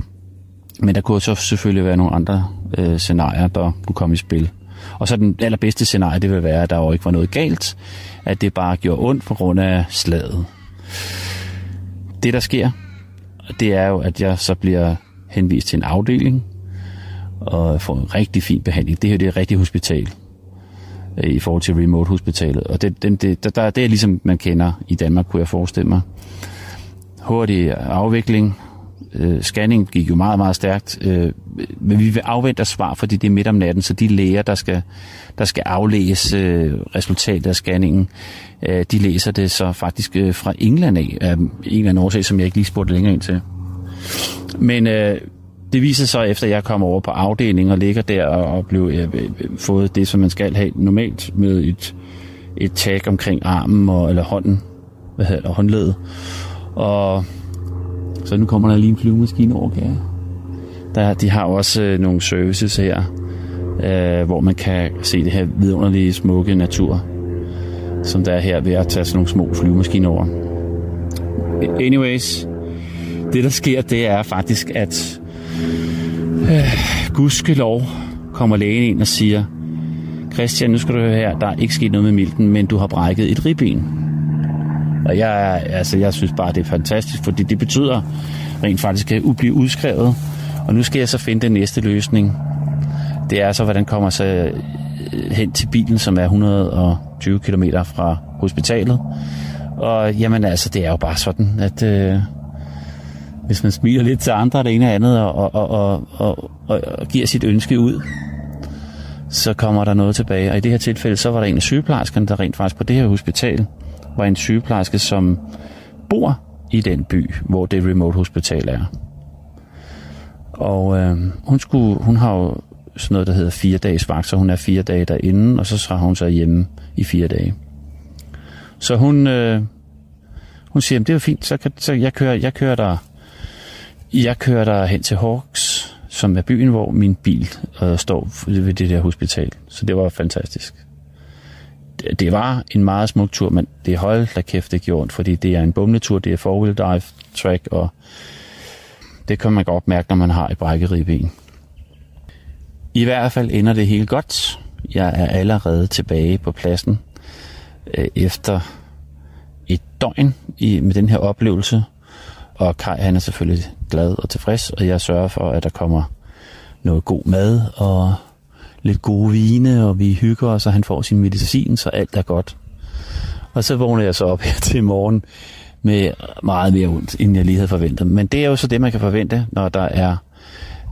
[0.79, 4.49] men der kunne så selvfølgelig være nogle andre øh, scenarier, der kunne komme i spil.
[4.99, 7.77] Og så den allerbedste scenarie, det vil være, at der jo ikke var noget galt,
[8.25, 10.45] at det bare gjorde ondt på grund af slaget.
[12.23, 12.71] Det, der sker,
[13.59, 14.95] det er jo, at jeg så bliver
[15.29, 16.43] henvist til en afdeling,
[17.39, 19.01] og får en rigtig fin behandling.
[19.01, 20.09] Det her det er et rigtigt hospital
[21.17, 22.63] øh, i forhold til remote hospitalet.
[22.63, 25.89] Og det, det, der, der, det er ligesom man kender i Danmark, kunne jeg forestille
[25.89, 26.01] mig.
[27.21, 28.57] Hurtig afvikling,
[29.19, 31.31] øh, scanning gik jo meget, meget stærkt, øh,
[31.79, 34.55] men vi vil afvente svar, fordi det er midt om natten, så de læger, der
[34.55, 34.81] skal,
[35.37, 38.09] der skal aflæse øh, resultatet af scanningen,
[38.69, 42.25] øh, de læser det så faktisk øh, fra England af, af en eller anden årsag,
[42.25, 43.41] som jeg ikke lige spurgte længere ind til.
[44.59, 45.21] Men øh,
[45.73, 48.89] det viser sig, efter jeg kommer over på afdelingen og ligger der og, og blev
[48.93, 51.95] øh, øh, fået det, som man skal have normalt med et,
[52.57, 54.61] et tag omkring armen og, eller hånden,
[55.15, 55.95] hvad hedder det, håndledet.
[56.75, 57.25] Og
[58.25, 59.95] så nu kommer der lige en flyvemaskine over, kan jeg.
[60.95, 63.03] Der, de har også øh, nogle services her,
[63.83, 67.03] øh, hvor man kan se det her vidunderlige, smukke natur,
[68.03, 70.25] som der er her ved at tage sådan nogle små flyvemaskiner over.
[71.79, 72.47] Anyways,
[73.33, 75.21] det der sker, det er faktisk, at
[76.41, 76.73] øh,
[77.13, 77.81] gudskelov
[78.33, 79.43] kommer lægen ind og siger,
[80.33, 82.77] Christian, nu skal du høre her, der er ikke sket noget med milten, men du
[82.77, 83.83] har brækket et ribben.
[85.05, 88.01] Og jeg, altså, jeg synes bare, det er fantastisk, fordi det betyder
[88.63, 90.15] rent faktisk at blive udskrevet.
[90.67, 92.37] Og nu skal jeg så finde den næste løsning.
[93.29, 98.17] Det er så, hvordan kommer så øh, hen til bilen, som er 120 km fra
[98.39, 98.99] hospitalet.
[99.77, 102.19] Og jamen altså, det er jo bare sådan, at øh,
[103.47, 106.81] hvis man smiler lidt til andre, det ene og andet, og, og, og, og, og,
[106.97, 108.01] og giver sit ønske ud,
[109.29, 110.51] så kommer der noget tilbage.
[110.51, 112.83] Og i det her tilfælde, så var der en af sygeplejerskerne, der rent faktisk på
[112.83, 113.65] det her hospital,
[114.17, 115.39] var en sygeplejerske, som
[116.09, 116.39] bor
[116.71, 118.85] i den by, hvor det remote hospital er.
[120.53, 122.57] Og øh, hun, skulle, hun har jo
[122.97, 125.85] sådan noget, der hedder fire dages vagt, så hun er fire dage derinde, og så
[125.89, 127.53] har hun sig hjemme i fire dage.
[128.79, 129.61] Så hun, øh,
[130.69, 132.97] hun siger, det er fint, så, kan, så jeg, kører, jeg kører der
[134.13, 137.49] jeg kører der hen til Hawks, som er byen, hvor min bil
[137.81, 139.51] øh, står ved det der hospital.
[139.67, 140.84] Så det var fantastisk.
[142.19, 145.55] Det, var en meget smuk tur, men det hold da kæft, det gjort, fordi det
[145.55, 147.01] er en bumletur, det er four-wheel
[147.35, 147.89] track, og
[149.27, 151.31] det kan man godt mærke, når man har et brækket ribben.
[152.93, 154.59] I hvert fald ender det helt godt.
[154.93, 156.99] Jeg er allerede tilbage på pladsen
[157.93, 158.59] øh, efter
[159.67, 161.83] et døgn i, med den her oplevelse.
[162.55, 166.03] Og Kai han er selvfølgelig glad og tilfreds, og jeg sørger for, at der kommer
[166.83, 168.15] noget god mad og
[168.85, 172.21] lidt gode vine, og vi hygger os, og han får sin medicin, så alt er
[172.21, 172.57] godt.
[173.53, 175.25] Og så vågner jeg så op her til morgen
[175.81, 176.11] med
[176.43, 178.07] meget mere ondt, end jeg lige havde forventet.
[178.07, 180.17] Men det er jo så det, man kan forvente, når der er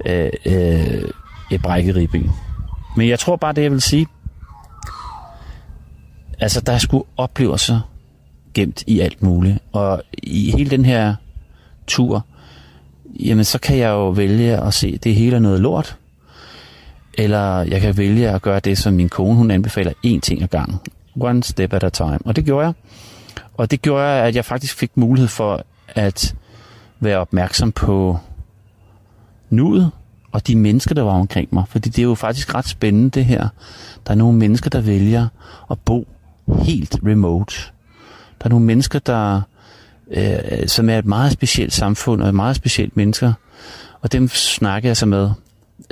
[0.06, 1.04] øh, øh,
[1.52, 2.32] et brækket ribben.
[2.98, 4.08] Men jeg tror bare, det jeg vil sige,
[6.40, 7.90] altså der er sgu oplevelser
[8.54, 9.58] gemt i alt muligt.
[9.72, 11.16] Og i hele den her
[11.88, 12.26] tur,
[13.20, 15.98] jamen så kan jeg jo vælge at se, det hele er noget lort.
[17.18, 20.48] Eller jeg kan vælge at gøre det, som min kone hun anbefaler, én ting ad
[20.48, 20.80] gangen.
[21.20, 22.20] One step at a time.
[22.26, 22.74] Og det gjorde jeg.
[23.54, 26.36] Og det gjorde, at jeg faktisk fik mulighed for at
[27.00, 28.18] være opmærksom på
[29.50, 29.92] nuet
[30.32, 31.64] og de mennesker, der var omkring mig.
[31.70, 33.48] Fordi det er jo faktisk ret spændende det her.
[34.08, 35.28] Der er nogle mennesker, der vælger
[35.72, 36.08] at bo
[36.60, 37.56] helt remote.
[38.40, 39.42] Der er nogle mennesker, der
[40.12, 43.34] øh, som er et meget specielt samfund og et meget specielt mennesker.
[44.02, 45.30] Og dem snakker jeg så med.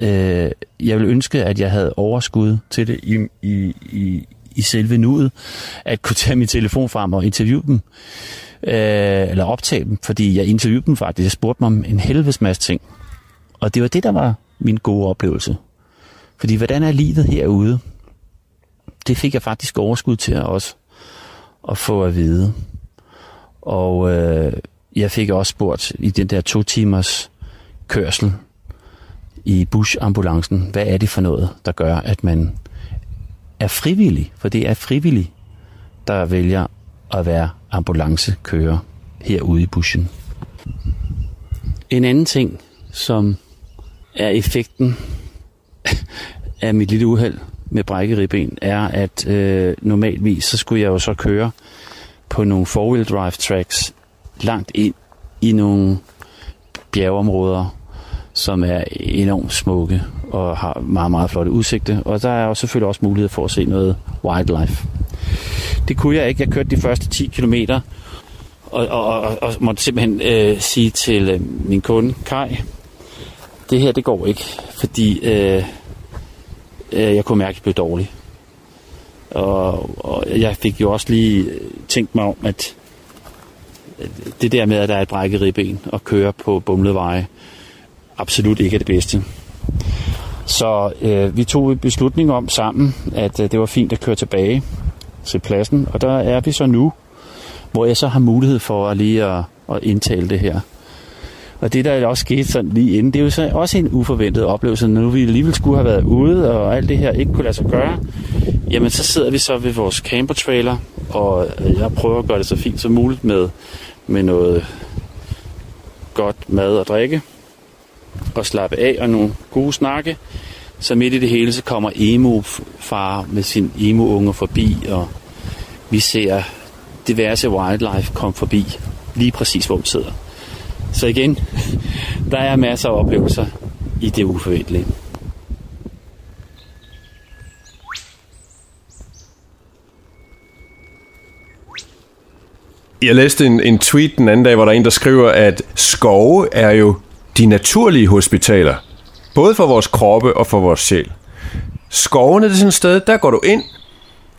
[0.01, 4.97] Øh, jeg vil ønske, at jeg havde overskud til det i, i, i, i selve
[4.97, 5.31] nuet,
[5.85, 7.81] at kunne tage min telefon frem og interviewe dem,
[8.63, 11.25] øh, eller optage dem, fordi jeg interviewede dem faktisk.
[11.25, 12.81] Jeg spurgte dem om en helvedes masse ting.
[13.59, 15.57] Og det var det, der var min gode oplevelse.
[16.37, 17.79] Fordi hvordan er livet herude?
[19.07, 20.75] Det fik jeg faktisk overskud til også
[21.69, 22.53] at få at vide.
[23.61, 24.53] Og øh,
[24.95, 27.31] jeg fik også spurgt i den der to timers
[27.87, 28.33] kørsel
[29.45, 32.51] i busambulancen, hvad er det for noget, der gør, at man
[33.59, 34.31] er frivillig?
[34.37, 35.31] For det er frivillig,
[36.07, 36.67] der vælger
[37.13, 38.77] at være ambulancekører
[39.21, 40.09] herude i bussen.
[41.89, 43.35] En anden ting, som
[44.15, 44.97] er effekten
[46.61, 50.99] af mit lille uheld med brækket ribben, er, at øh, normalvis så skulle jeg jo
[50.99, 51.51] så køre
[52.29, 53.93] på nogle four-wheel drive tracks
[54.41, 54.93] langt ind
[55.41, 55.97] i nogle
[56.91, 57.77] bjergeområder,
[58.33, 62.01] som er enormt smukke og har meget, meget flotte udsigter.
[62.01, 64.87] Og der er også selvfølgelig også mulighed for at se noget wildlife.
[65.87, 66.43] Det kunne jeg ikke.
[66.43, 67.81] Jeg kørte de første 10 kilometer
[68.65, 72.57] og, og, og, og måtte simpelthen øh, sige til øh, min kunde, Kai,
[73.69, 74.43] det her det går ikke,
[74.79, 75.63] fordi øh,
[76.91, 78.11] øh, jeg kunne mærke, at jeg blev dårlig.
[79.31, 82.75] Og, og jeg fik jo også lige øh, tænkt mig om, at
[84.41, 87.27] det der med, at der er et brækket ribben og køre på bumlede veje,
[88.21, 89.23] absolut ikke er det bedste.
[90.45, 94.15] Så øh, vi tog en beslutning om sammen, at øh, det var fint at køre
[94.15, 94.63] tilbage
[95.25, 96.93] til pladsen, og der er vi så nu,
[97.71, 100.59] hvor jeg så har mulighed for at lige at, at indtale det her.
[101.59, 104.45] Og det, der også skete sådan lige inden, det er jo så også en uforventet
[104.45, 107.43] oplevelse, når nu vi alligevel skulle have været ude, og alt det her ikke kunne
[107.43, 107.99] lade sig gøre.
[108.71, 110.77] Jamen, så sidder vi så ved vores camper-trailer,
[111.09, 113.49] og øh, jeg prøver at gøre det så fint som muligt med,
[114.07, 114.65] med noget
[116.13, 117.21] godt mad og drikke,
[118.35, 120.17] og slappe af og nogle gode snakke.
[120.79, 125.07] Så midt i det hele, så kommer emo-far med sin emo-unger forbi, og
[125.89, 126.41] vi ser
[127.07, 128.77] diverse wildlife komme forbi,
[129.15, 130.11] lige præcis hvor vi sidder.
[130.93, 131.39] Så igen,
[132.31, 133.45] der er masser af oplevelser
[134.01, 134.85] i det uforventelige.
[143.01, 145.61] Jeg læste en, en tweet den anden dag, hvor der er en, der skriver, at
[145.75, 146.95] skove er jo
[147.37, 148.75] de naturlige hospitaler.
[149.35, 151.11] Både for vores kroppe og for vores sjæl.
[151.89, 153.63] Skovene det er sådan et sted, der går du ind,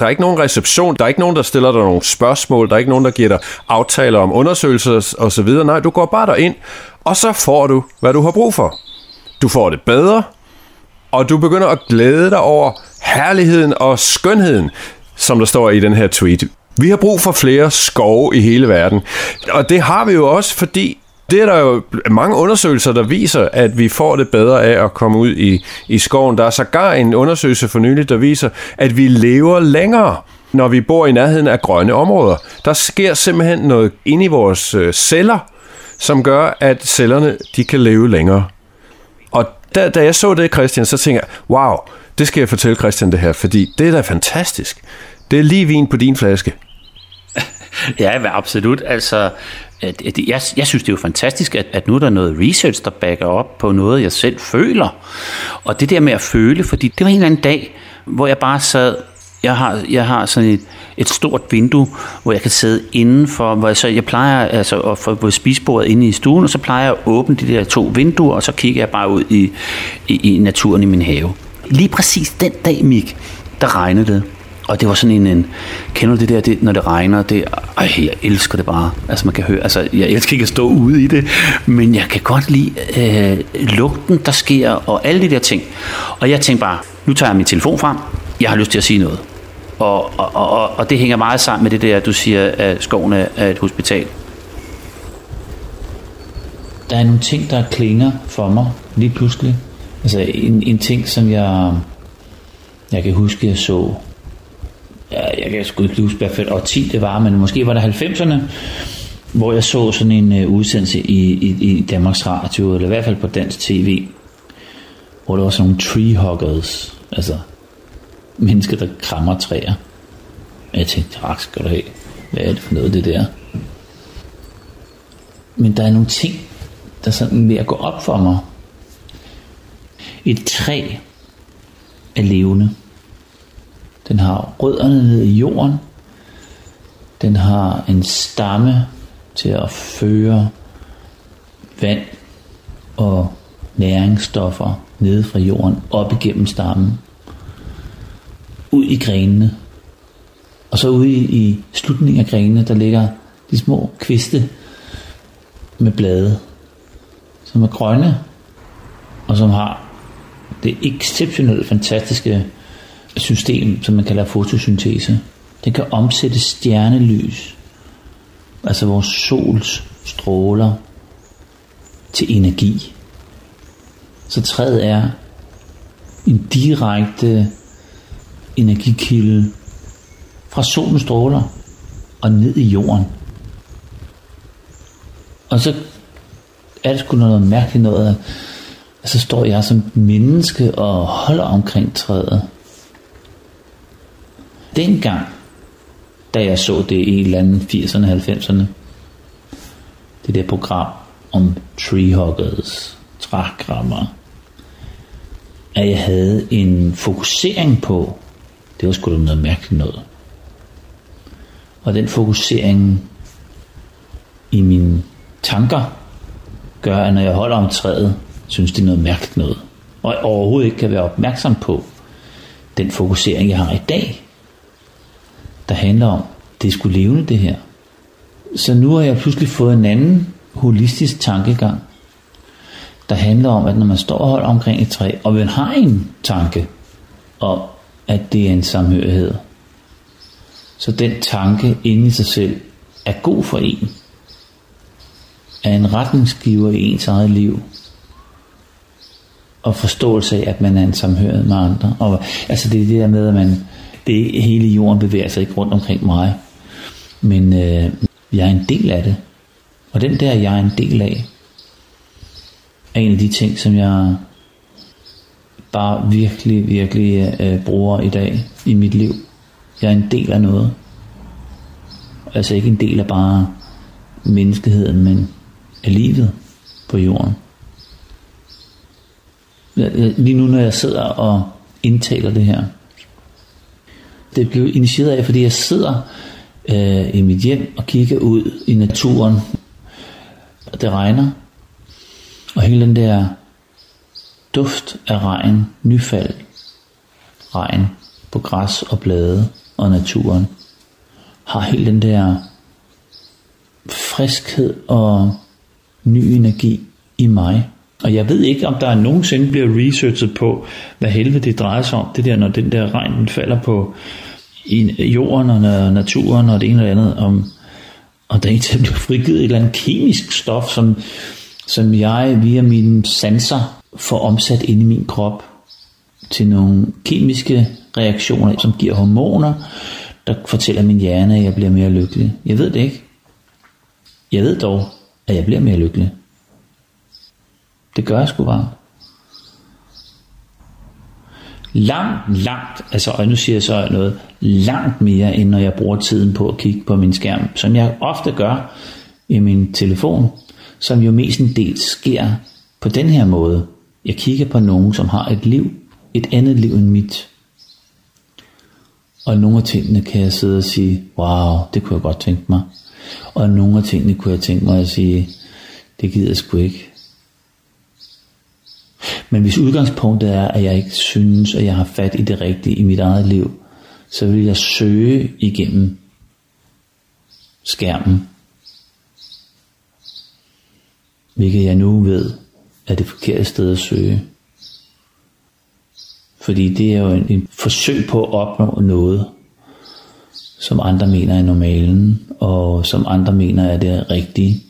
[0.01, 2.75] der er ikke nogen reception, der er ikke nogen, der stiller dig nogle spørgsmål, der
[2.75, 5.49] er ikke nogen, der giver dig aftaler om undersøgelser osv.
[5.49, 6.55] Nej, du går bare ind,
[7.05, 8.79] og så får du, hvad du har brug for.
[9.43, 10.23] Du får det bedre,
[11.13, 14.71] og du begynder at glæde dig over herligheden og skønheden,
[15.17, 16.49] som der står i den her tweet.
[16.77, 19.01] Vi har brug for flere skove i hele verden,
[19.51, 20.99] og det har vi jo også, fordi
[21.33, 24.95] det er der jo mange undersøgelser, der viser, at vi får det bedre af at
[24.95, 26.39] komme ud i, i skoven.
[26.39, 30.17] Der er sågar en undersøgelse for nylig, der viser, at vi lever længere,
[30.53, 32.37] når vi bor i nærheden af grønne områder.
[32.65, 35.39] Der sker simpelthen noget inde i vores øh, celler,
[35.99, 38.45] som gør, at cellerne de kan leve længere.
[39.31, 41.77] Og da, da jeg så det, Christian, så tænker jeg, wow,
[42.19, 44.83] det skal jeg fortælle Christian det her, fordi det er da fantastisk.
[45.31, 46.53] Det er lige vin på din flaske.
[47.99, 48.83] Ja, absolut.
[48.87, 49.31] Altså,
[49.83, 52.37] at, at jeg, jeg synes, det er jo fantastisk, at, at nu er der noget
[52.41, 54.89] research, der backer op på noget, jeg selv føler.
[55.65, 58.39] Og det der med at føle, fordi det var en eller anden dag, hvor jeg
[58.39, 58.97] bare sad,
[59.43, 60.61] jeg har, jeg har sådan et,
[60.97, 61.89] et stort vindue,
[62.23, 65.89] hvor jeg kan sidde indenfor, hvor jeg, så, jeg plejer altså at få på spisbordet
[65.89, 68.53] inde i stuen, og så plejer jeg at åbne de der to vinduer, og så
[68.53, 69.53] kigger jeg bare ud i,
[70.09, 71.33] i, i naturen i min have.
[71.67, 73.17] Lige præcis den dag, Mik,
[73.61, 74.23] der regnede det.
[74.73, 75.47] Og det var sådan en, en
[75.95, 77.45] kender du det der, det, når det regner, det,
[77.77, 78.91] ej, jeg elsker det bare.
[79.09, 81.27] Altså man kan høre, altså jeg elsker ikke at stå ude i det,
[81.67, 85.63] men jeg kan godt lide øh, lugten, der sker, og alle de der ting.
[86.21, 87.97] Og jeg tænkte bare, nu tager jeg min telefon frem,
[88.41, 89.19] jeg har lyst til at sige noget.
[89.79, 93.13] Og, og, og, og det hænger meget sammen med det der, du siger, at skoven
[93.13, 94.07] er et hospital.
[96.91, 99.57] Der er nogle ting, der klinger for mig lige pludselig.
[100.03, 101.73] Altså en, en ting, som jeg,
[102.93, 103.95] jeg kan huske, jeg så
[105.13, 108.35] jeg kan sgu ikke huske, hvad for 10 det var, men måske var det 90'erne,
[109.33, 113.05] hvor jeg så sådan en uh, udsendelse i, i, i Danmarks Radio, eller i hvert
[113.05, 114.07] fald på dansk tv,
[115.27, 117.39] hvor der var sådan nogle tree huggers, altså
[118.39, 119.75] mennesker, der krammer træer.
[120.73, 121.83] Og jeg tænkte, tak skal du have.
[122.31, 123.25] Hvad er det for noget, det der?
[125.57, 126.35] Men der er nogle ting,
[127.05, 128.39] der sådan ved at gå op for mig.
[130.25, 130.83] Et træ
[132.17, 132.71] er levende.
[134.13, 135.81] Den har rødderne ned i jorden.
[137.23, 138.87] Den har en stamme
[139.35, 140.49] til at føre
[141.81, 142.01] vand
[142.97, 143.33] og
[143.77, 146.99] næringsstoffer ned fra jorden op igennem stammen.
[148.71, 149.57] Ud i grenene.
[150.71, 153.09] Og så ude i, i slutningen af grenene, der ligger
[153.51, 154.49] de små kviste
[155.79, 156.39] med blade,
[157.45, 158.19] som er grønne,
[159.27, 159.83] og som har
[160.63, 162.47] det exceptionelt fantastiske
[163.17, 165.21] system, som man kalder fotosyntese.
[165.65, 167.57] Den kan omsætte stjernelys,
[168.65, 170.75] altså vores sols stråler,
[172.13, 172.95] til energi.
[174.29, 175.09] Så træet er
[176.27, 177.51] en direkte
[178.57, 179.53] energikilde
[180.49, 181.43] fra solens stråler
[182.21, 183.07] og ned i jorden.
[185.51, 185.75] Og så
[186.85, 188.17] er det sgu noget mærkeligt noget,
[189.03, 192.43] at så står jeg som menneske og holder omkring træet
[194.77, 195.27] dengang,
[196.35, 198.63] da jeg så det i en eller anden 80'erne, 90'erne,
[200.27, 200.93] det der program
[201.33, 204.15] om treehuggers, trækrammer,
[205.75, 208.19] at jeg havde en fokusering på,
[208.81, 210.01] det var sgu da noget mærkeligt noget.
[211.83, 213.11] Og den fokusering
[214.51, 215.03] i mine
[215.43, 215.97] tanker,
[216.83, 219.59] gør, at når jeg holder om træet, synes det er noget mærkeligt noget.
[220.03, 221.85] Og jeg overhovedet ikke kan være opmærksom på
[222.77, 224.23] den fokusering, jeg har i dag
[225.69, 226.23] der handler om,
[226.63, 227.57] det skulle levende det her.
[228.57, 231.81] Så nu har jeg pludselig fået en anden holistisk tankegang,
[233.09, 235.73] der handler om, at når man står og holder omkring et træ, og man har
[235.73, 236.69] en tanke,
[237.41, 237.61] om,
[238.09, 239.35] at det er en samhørighed,
[240.79, 242.61] så den tanke inde i sig selv
[243.05, 243.91] er god for en,
[245.65, 247.63] er en retningsgiver i ens eget liv,
[249.63, 251.97] og forståelse af, at man er en samhørighed med andre.
[251.99, 253.67] Og, altså det er det der med, at man,
[254.07, 256.35] det hele jorden bevæger sig ikke rundt omkring mig,
[257.21, 257.91] men øh,
[258.33, 259.17] jeg er en del af det.
[259.93, 261.25] Og den der, jeg er en del af,
[262.95, 264.17] er en af de ting, som jeg
[265.73, 269.15] bare virkelig, virkelig øh, bruger i dag i mit liv.
[269.83, 270.73] Jeg er en del af noget.
[272.35, 273.49] Altså ikke en del af bare
[274.25, 275.29] menneskeheden, men
[275.85, 276.33] af livet
[276.89, 277.33] på jorden.
[280.17, 281.43] Lige nu, når jeg sidder og
[281.83, 282.65] indtaler det her,
[284.37, 286.03] det blev initieret af, fordi jeg sidder
[286.69, 289.39] øh, i mit hjem og kigger ud i naturen.
[290.73, 291.31] Og det regner.
[292.55, 293.27] Og hele den der
[294.55, 296.35] duft af regn, nyfald,
[297.55, 297.87] regn
[298.31, 300.47] på græs og blade og naturen,
[301.45, 302.37] har helt den der
[303.91, 305.37] friskhed og
[306.05, 306.81] ny energi
[307.19, 307.69] i mig.
[308.03, 310.67] Og jeg ved ikke, om der nogensinde bliver researchet på,
[310.99, 312.09] hvad helvede det drejer sig om.
[312.17, 313.95] Det der, når den der regn den falder på
[314.65, 315.61] i jorden og
[315.93, 317.17] naturen og det ene eller andet.
[317.17, 317.45] Om,
[318.29, 320.97] Og der er til at blive frigivet et eller andet kemisk stof, som,
[321.67, 325.45] som jeg via mine sanser får omsat ind i min krop
[326.31, 329.55] til nogle kemiske reaktioner, som giver hormoner,
[330.27, 332.33] der fortæller min hjerne, at jeg bliver mere lykkelig.
[332.47, 333.03] Jeg ved det ikke.
[334.33, 334.85] Jeg ved dog,
[335.27, 336.11] at jeg bliver mere lykkelig.
[337.97, 338.71] Det gør jeg sgu bare.
[341.73, 345.97] Langt, langt, altså, og nu siger jeg så noget, langt mere, end når jeg bruger
[345.97, 348.79] tiden på at kigge på min skærm, som jeg ofte gør
[349.29, 350.31] i min telefon,
[350.79, 352.29] som jo mest en del sker
[352.81, 353.67] på den her måde.
[354.05, 355.73] Jeg kigger på nogen, som har et liv,
[356.15, 357.29] et andet liv end mit.
[359.27, 362.43] Og nogle af tingene kan jeg sidde og sige, wow, det kunne jeg godt tænke
[362.49, 362.61] mig.
[363.35, 365.29] Og nogle af tingene kunne jeg tænke mig at sige,
[366.01, 366.92] det gider jeg sgu ikke.
[369.33, 372.77] Men hvis udgangspunktet er, at jeg ikke synes, at jeg har fat i det rigtige
[372.77, 373.61] i mit eget liv,
[374.11, 375.99] så vil jeg søge igennem
[377.63, 378.29] skærmen.
[381.35, 382.33] Hvilket jeg nu ved
[382.87, 384.23] er det forkerte sted at søge.
[386.41, 389.27] Fordi det er jo en, en forsøg på at opnå noget,
[390.61, 394.63] som andre mener er normalen, og som andre mener er det rigtige.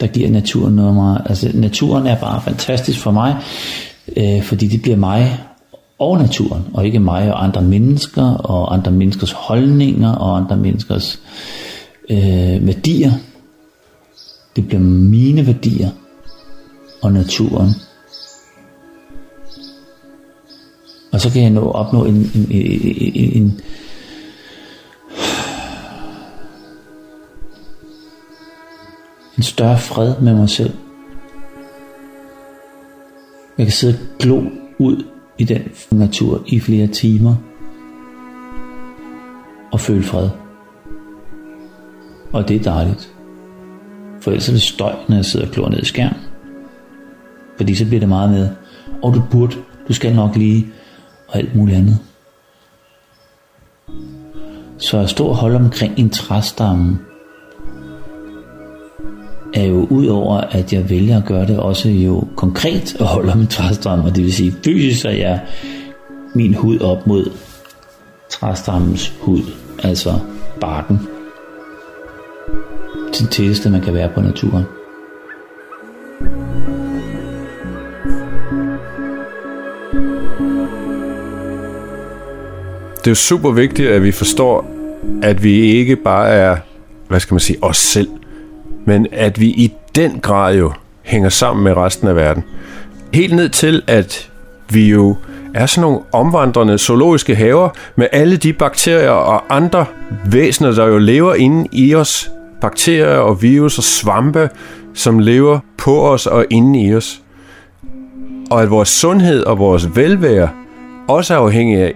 [0.00, 1.22] Der giver naturen noget meget.
[1.26, 3.36] Altså naturen er bare fantastisk for mig,
[4.16, 5.38] øh, fordi det bliver mig
[5.98, 11.20] og naturen, og ikke mig og andre mennesker, og andre menneskers holdninger, og andre menneskers
[12.10, 13.12] øh, værdier.
[14.56, 15.90] Det bliver mine værdier
[17.02, 17.70] og naturen.
[21.12, 23.60] Og så kan jeg nå opnå en, en, en, en en
[29.42, 30.72] større fred med mig selv.
[33.58, 34.42] Jeg kan sidde og glo
[34.78, 35.04] ud
[35.38, 37.34] i den natur i flere timer
[39.72, 40.28] og føle fred.
[42.32, 43.14] Og det er dejligt.
[44.20, 46.14] For ellers er det støj, når jeg sidder og glor ned i skærm.
[47.56, 48.48] Fordi så bliver det meget med,
[49.02, 49.56] og du burde,
[49.88, 50.66] du skal nok lige,
[51.28, 51.98] og alt muligt andet.
[54.78, 56.98] Så at stå og holde omkring en træstamme,
[59.54, 63.30] er jo ud over, at jeg vælger at gøre det, også jo konkret at holde
[63.30, 65.40] min en træstamme, og det vil sige fysisk, at jeg
[66.34, 67.30] min hud op mod
[68.30, 69.42] træstammens hud,
[69.82, 70.18] altså
[70.60, 70.98] barken.
[73.18, 74.64] Det tætteste, man kan være på naturen.
[82.98, 84.70] Det er jo super vigtigt, at vi forstår,
[85.22, 86.56] at vi ikke bare er,
[87.08, 88.08] hvad skal man sige, os selv,
[88.84, 90.72] men at vi i den grad jo
[91.02, 92.44] hænger sammen med resten af verden.
[93.14, 94.30] Helt ned til, at
[94.70, 95.16] vi jo
[95.54, 99.84] er sådan nogle omvandrende zoologiske haver med alle de bakterier og andre
[100.26, 102.30] væsener, der jo lever inde i os.
[102.60, 104.50] Bakterier og virus og svampe,
[104.94, 107.22] som lever på os og inde i os.
[108.50, 110.48] Og at vores sundhed og vores velvære
[111.08, 111.94] også er afhængig af,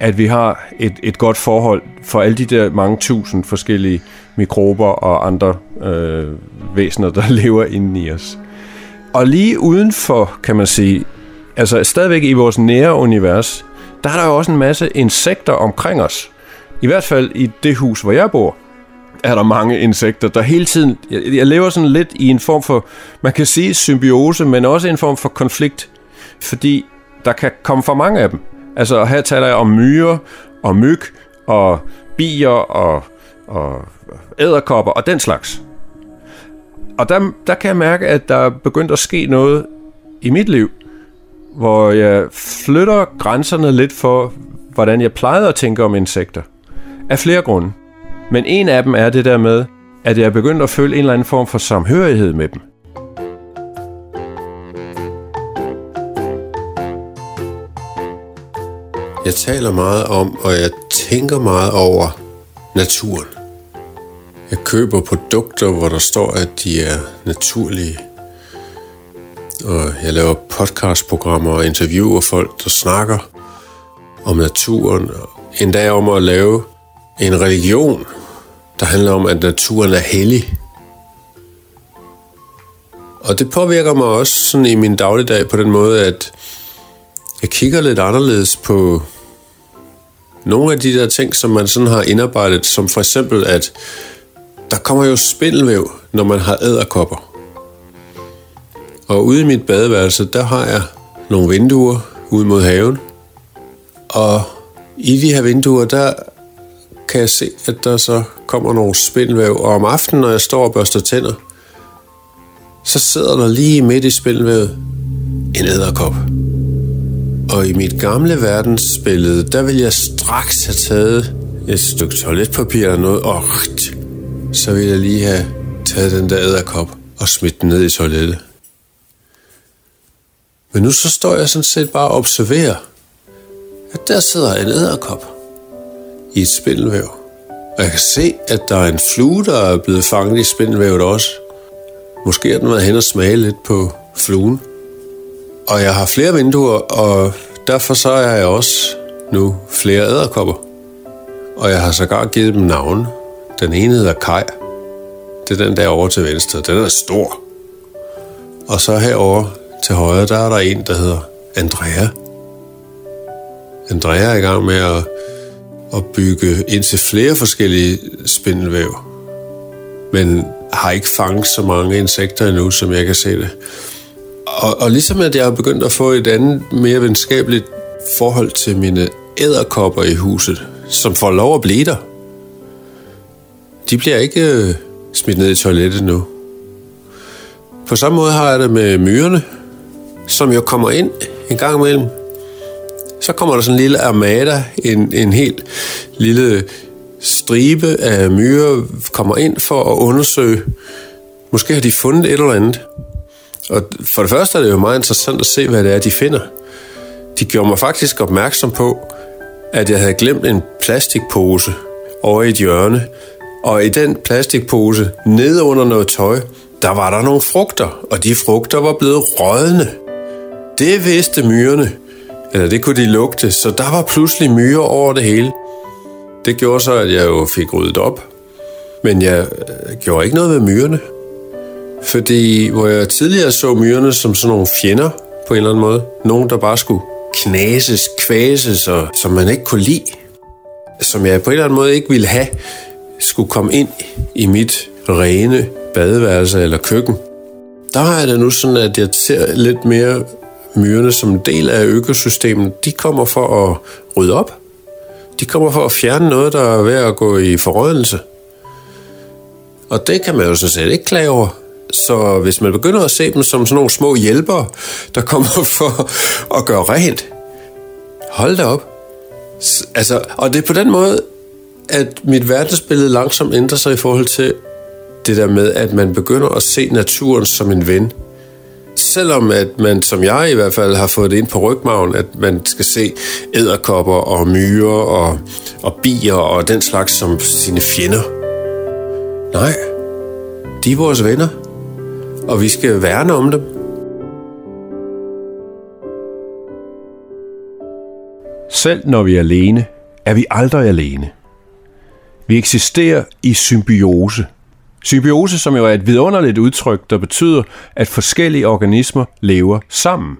[0.00, 4.02] at vi har et, et godt forhold for alle de der mange tusind forskellige
[4.36, 6.26] mikrober og andre øh,
[6.74, 8.38] væsener, der lever inde i os.
[9.14, 11.04] Og lige udenfor, kan man sige,
[11.56, 13.64] altså stadigvæk i vores nære univers,
[14.04, 16.30] der er der jo også en masse insekter omkring os.
[16.82, 18.56] I hvert fald i det hus, hvor jeg bor,
[19.24, 20.98] er der mange insekter, der hele tiden...
[21.10, 22.86] Jeg, jeg lever sådan lidt i en form for,
[23.22, 25.90] man kan sige symbiose, men også en form for konflikt.
[26.40, 26.84] Fordi
[27.24, 28.40] der kan komme for mange af dem.
[28.76, 30.18] Altså her taler jeg om myrer
[30.62, 31.00] og myg
[31.46, 31.80] og
[32.16, 33.04] bier og,
[33.46, 33.88] og
[34.38, 35.62] æderkopper og den slags.
[36.98, 39.66] Og der, der kan jeg mærke, at der er begyndt at ske noget
[40.22, 40.70] i mit liv,
[41.54, 44.32] hvor jeg flytter grænserne lidt for,
[44.74, 46.42] hvordan jeg plejede at tænke om insekter.
[47.10, 47.72] Af flere grunde.
[48.30, 49.64] Men en af dem er det der med,
[50.04, 52.60] at jeg er begyndt at føle en eller anden form for samhørighed med dem.
[59.24, 62.20] Jeg taler meget om, og jeg tænker meget over
[62.74, 63.35] naturen.
[64.50, 67.98] Jeg køber produkter, hvor der står, at de er naturlige.
[69.64, 73.18] Og jeg laver podcastprogrammer og interviewer folk, der snakker
[74.24, 75.10] om naturen.
[75.60, 76.62] Endda om at lave
[77.20, 78.06] en religion,
[78.80, 80.54] der handler om, at naturen er hellig.
[83.20, 86.32] Og det påvirker mig også sådan i min dagligdag på den måde, at
[87.42, 89.02] jeg kigger lidt anderledes på
[90.44, 93.72] nogle af de der ting, som man sådan har indarbejdet, som for eksempel, at
[94.70, 97.32] der kommer jo spindelvæv, når man har æderkopper.
[99.08, 100.82] Og ude i mit badeværelse, der har jeg
[101.30, 101.98] nogle vinduer
[102.30, 102.98] ud mod haven.
[104.08, 104.42] Og
[104.96, 106.12] i de her vinduer, der
[107.08, 109.56] kan jeg se, at der så kommer nogle spindelvæv.
[109.56, 111.32] Og om aftenen, når jeg står og børster tænder,
[112.84, 114.78] så sidder der lige midt i spindelvævet
[115.54, 116.14] en æderkop.
[117.50, 121.34] Og i mit gamle verdensbillede, der vil jeg straks have taget
[121.68, 123.42] et stykke toiletpapir eller noget, og
[124.56, 125.46] så ville jeg lige have
[125.84, 126.88] taget den der æderkop
[127.20, 128.38] og smidt den ned i toilettet.
[130.72, 132.74] Men nu så står jeg sådan set bare og observerer,
[133.92, 135.26] at der sidder en æderkop
[136.34, 137.10] i et spindelvæv.
[137.48, 141.02] Og jeg kan se, at der er en flue, der er blevet fanget i spindelvævet
[141.02, 141.28] også.
[142.26, 144.60] Måske har den været hen og smage lidt på fluen.
[145.68, 147.32] Og jeg har flere vinduer, og
[147.66, 148.96] derfor så er jeg også
[149.32, 150.54] nu flere æderkopper.
[151.56, 153.06] Og jeg har sågar givet dem navn.
[153.60, 154.44] Den ene hedder Kaj.
[155.48, 156.60] Det er den der over til venstre.
[156.60, 157.40] Den er stor.
[158.68, 159.44] Og så herover
[159.86, 161.18] til højre, der er der en, der hedder
[161.56, 162.08] Andrea.
[163.90, 165.04] Andrea er i gang med at,
[165.94, 168.96] at bygge ind til flere forskellige spindelvæv.
[170.12, 173.50] Men har ikke fanget så mange insekter endnu, som jeg kan se det.
[174.46, 177.64] Og, og ligesom at jeg har begyndt at få et andet, mere venskabeligt
[178.18, 181.96] forhold til mine æderkopper i huset, som får lov at blive der.
[183.90, 184.74] De bliver ikke øh,
[185.12, 186.24] smidt ned i toilettet nu.
[187.86, 189.42] På samme måde har jeg det med myrerne,
[190.26, 191.10] som jo kommer ind
[191.50, 192.06] en gang imellem.
[193.20, 195.64] Så kommer der sådan en lille armada, en, en helt
[196.18, 196.64] lille
[197.20, 198.82] stribe af myrer
[199.12, 200.62] kommer ind for at undersøge.
[201.50, 202.80] Måske har de fundet et eller andet.
[203.70, 206.10] Og for det første er det jo meget interessant at se, hvad det er, de
[206.10, 206.40] finder.
[207.38, 208.98] De gjorde mig faktisk opmærksom på,
[209.72, 211.70] at jeg havde glemt en plastikpose
[212.22, 213.06] over i et hjørne.
[213.64, 216.40] Og i den plastikpose, nede under noget tøj,
[216.82, 219.88] der var der nogle frugter, og de frugter var blevet rådne.
[220.78, 221.92] Det vidste myrerne,
[222.52, 225.52] eller det kunne de lugte, så der var pludselig myrer over det hele.
[226.44, 228.24] Det gjorde så, at jeg jo fik ryddet op.
[229.04, 231.00] Men jeg øh, gjorde ikke noget ved myrerne.
[232.02, 235.10] Fordi hvor jeg tidligere så myrerne som sådan nogle fjender
[235.48, 236.02] på en eller anden måde.
[236.24, 237.00] Nogen, der bare skulle
[237.34, 240.04] knases, kvases, og som man ikke kunne lide.
[241.00, 242.46] Som jeg på en eller anden måde ikke ville have,
[243.18, 243.88] skulle komme ind
[244.34, 247.16] i mit rene badeværelse eller køkken.
[247.94, 250.24] Der har jeg det nu sådan, at jeg ser lidt mere
[250.74, 252.84] myrerne som en del af økosystemet.
[252.84, 253.76] De kommer for at
[254.16, 254.58] rydde op.
[255.40, 258.18] De kommer for at fjerne noget, der er ved at gå i forrådelse.
[259.88, 261.48] Og det kan man jo så set ikke klage over.
[261.92, 264.66] Så hvis man begynder at se dem som sådan nogle små hjælpere,
[265.14, 265.48] der kommer
[265.78, 266.10] for
[266.58, 267.26] at gøre rent,
[268.30, 268.88] hold da op.
[269.94, 271.22] Altså, og det er på den måde,
[271.88, 274.54] at mit verdensbillede langsomt ændrer sig i forhold til
[275.26, 278.12] det der med, at man begynder at se naturen som en ven.
[278.96, 282.26] Selvom at man, som jeg i hvert fald, har fået det ind på rygmagen, at
[282.38, 283.12] man skal se
[283.54, 285.38] æderkopper og myrer og,
[285.82, 288.22] og bier og den slags som sine fjender.
[289.52, 289.74] Nej,
[290.84, 291.48] de er vores venner
[292.48, 293.60] og vi skal værne om dem.
[298.70, 299.84] Selv når vi er alene,
[300.24, 301.30] er vi aldrig alene.
[302.46, 304.46] Vi eksisterer i symbiose.
[305.04, 307.62] Symbiose, som jo er et vidunderligt udtryk, der betyder,
[307.96, 310.36] at forskellige organismer lever sammen.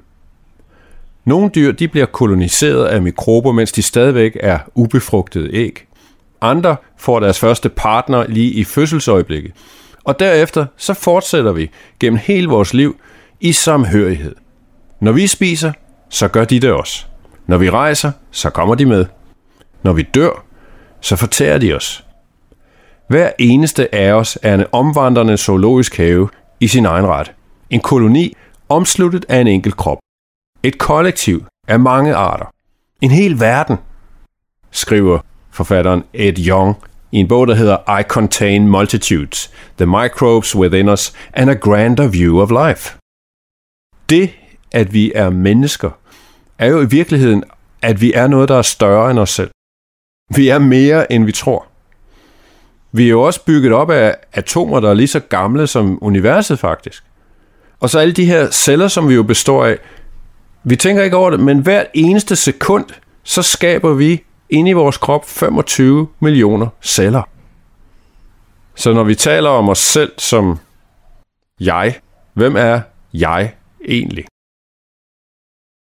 [1.25, 5.87] Nogle dyr de bliver koloniseret af mikrober, mens de stadigvæk er ubefrugtede æg.
[6.41, 9.53] Andre får deres første partner lige i fødselsøjeblikket.
[10.05, 12.97] Og derefter så fortsætter vi gennem hele vores liv
[13.41, 14.35] i samhørighed.
[15.01, 15.73] Når vi spiser,
[16.11, 17.05] så gør de det også.
[17.47, 19.07] Når vi rejser, så kommer de med.
[19.83, 20.45] Når vi dør,
[21.01, 22.05] så fortærer de os.
[23.09, 26.29] Hver eneste af os er en omvandrende zoologisk have
[26.61, 27.33] i sin egen ret.
[27.71, 28.37] En koloni
[28.69, 29.99] omsluttet af en enkelt krop.
[30.63, 32.47] Et kollektiv af mange arter.
[33.01, 33.77] En hel verden,
[34.71, 35.19] skriver
[35.51, 36.77] forfatteren Ed Young
[37.13, 42.09] i en bog, der hedder I Contain Multitudes, The Microbes Within Us and a Grander
[42.09, 42.99] View of Life.
[44.11, 44.31] Det,
[44.73, 45.91] at vi er mennesker,
[46.59, 47.45] er jo i virkeligheden,
[47.83, 49.51] at vi er noget, der er større end os selv.
[50.35, 51.67] Vi er mere, end vi tror.
[52.93, 56.59] Vi er jo også bygget op af atomer, der er lige så gamle som universet
[56.59, 57.05] faktisk.
[57.81, 59.79] Og så alle de her celler, som vi jo består af,
[60.65, 62.85] vi tænker ikke over det, men hvert eneste sekund,
[63.23, 67.23] så skaber vi inde i vores krop 25 millioner celler.
[68.75, 70.59] Så når vi taler om os selv som
[71.61, 72.01] jeg,
[72.35, 72.81] hvem er
[73.13, 73.55] jeg
[73.89, 74.25] egentlig?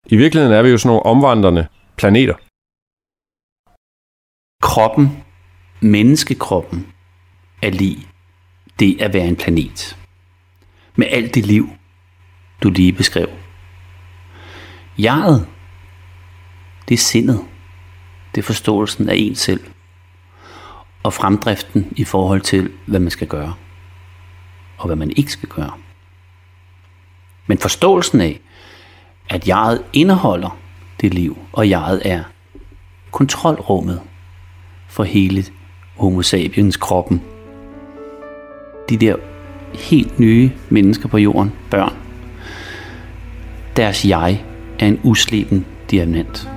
[0.06, 1.66] I virkeligheden er vi jo sådan nogle omvandrende
[1.96, 2.34] planeter.
[4.62, 5.24] Kroppen,
[5.80, 6.86] menneskekroppen,
[7.62, 8.08] er lige
[8.80, 9.98] det at være en planet.
[10.96, 11.68] Med alt det liv,
[12.62, 13.28] du lige beskrev.
[14.98, 15.48] Jeget,
[16.88, 17.44] det er sindet.
[18.34, 19.60] Det er forståelsen af en selv.
[21.02, 23.54] og fremdriften i forhold til, hvad man skal gøre,
[24.78, 25.72] og hvad man ikke skal gøre.
[27.46, 28.40] Men forståelsen af,
[29.28, 30.58] at jeget indeholder
[31.00, 32.24] det liv, og jeget er
[33.10, 34.02] kontrolrummet
[34.96, 35.44] for hele
[35.96, 37.22] homo sapiens kroppen.
[38.88, 39.16] De der
[39.74, 41.92] helt nye mennesker på jorden, børn,
[43.76, 44.44] deres jeg
[44.78, 46.48] er en usleben diamant.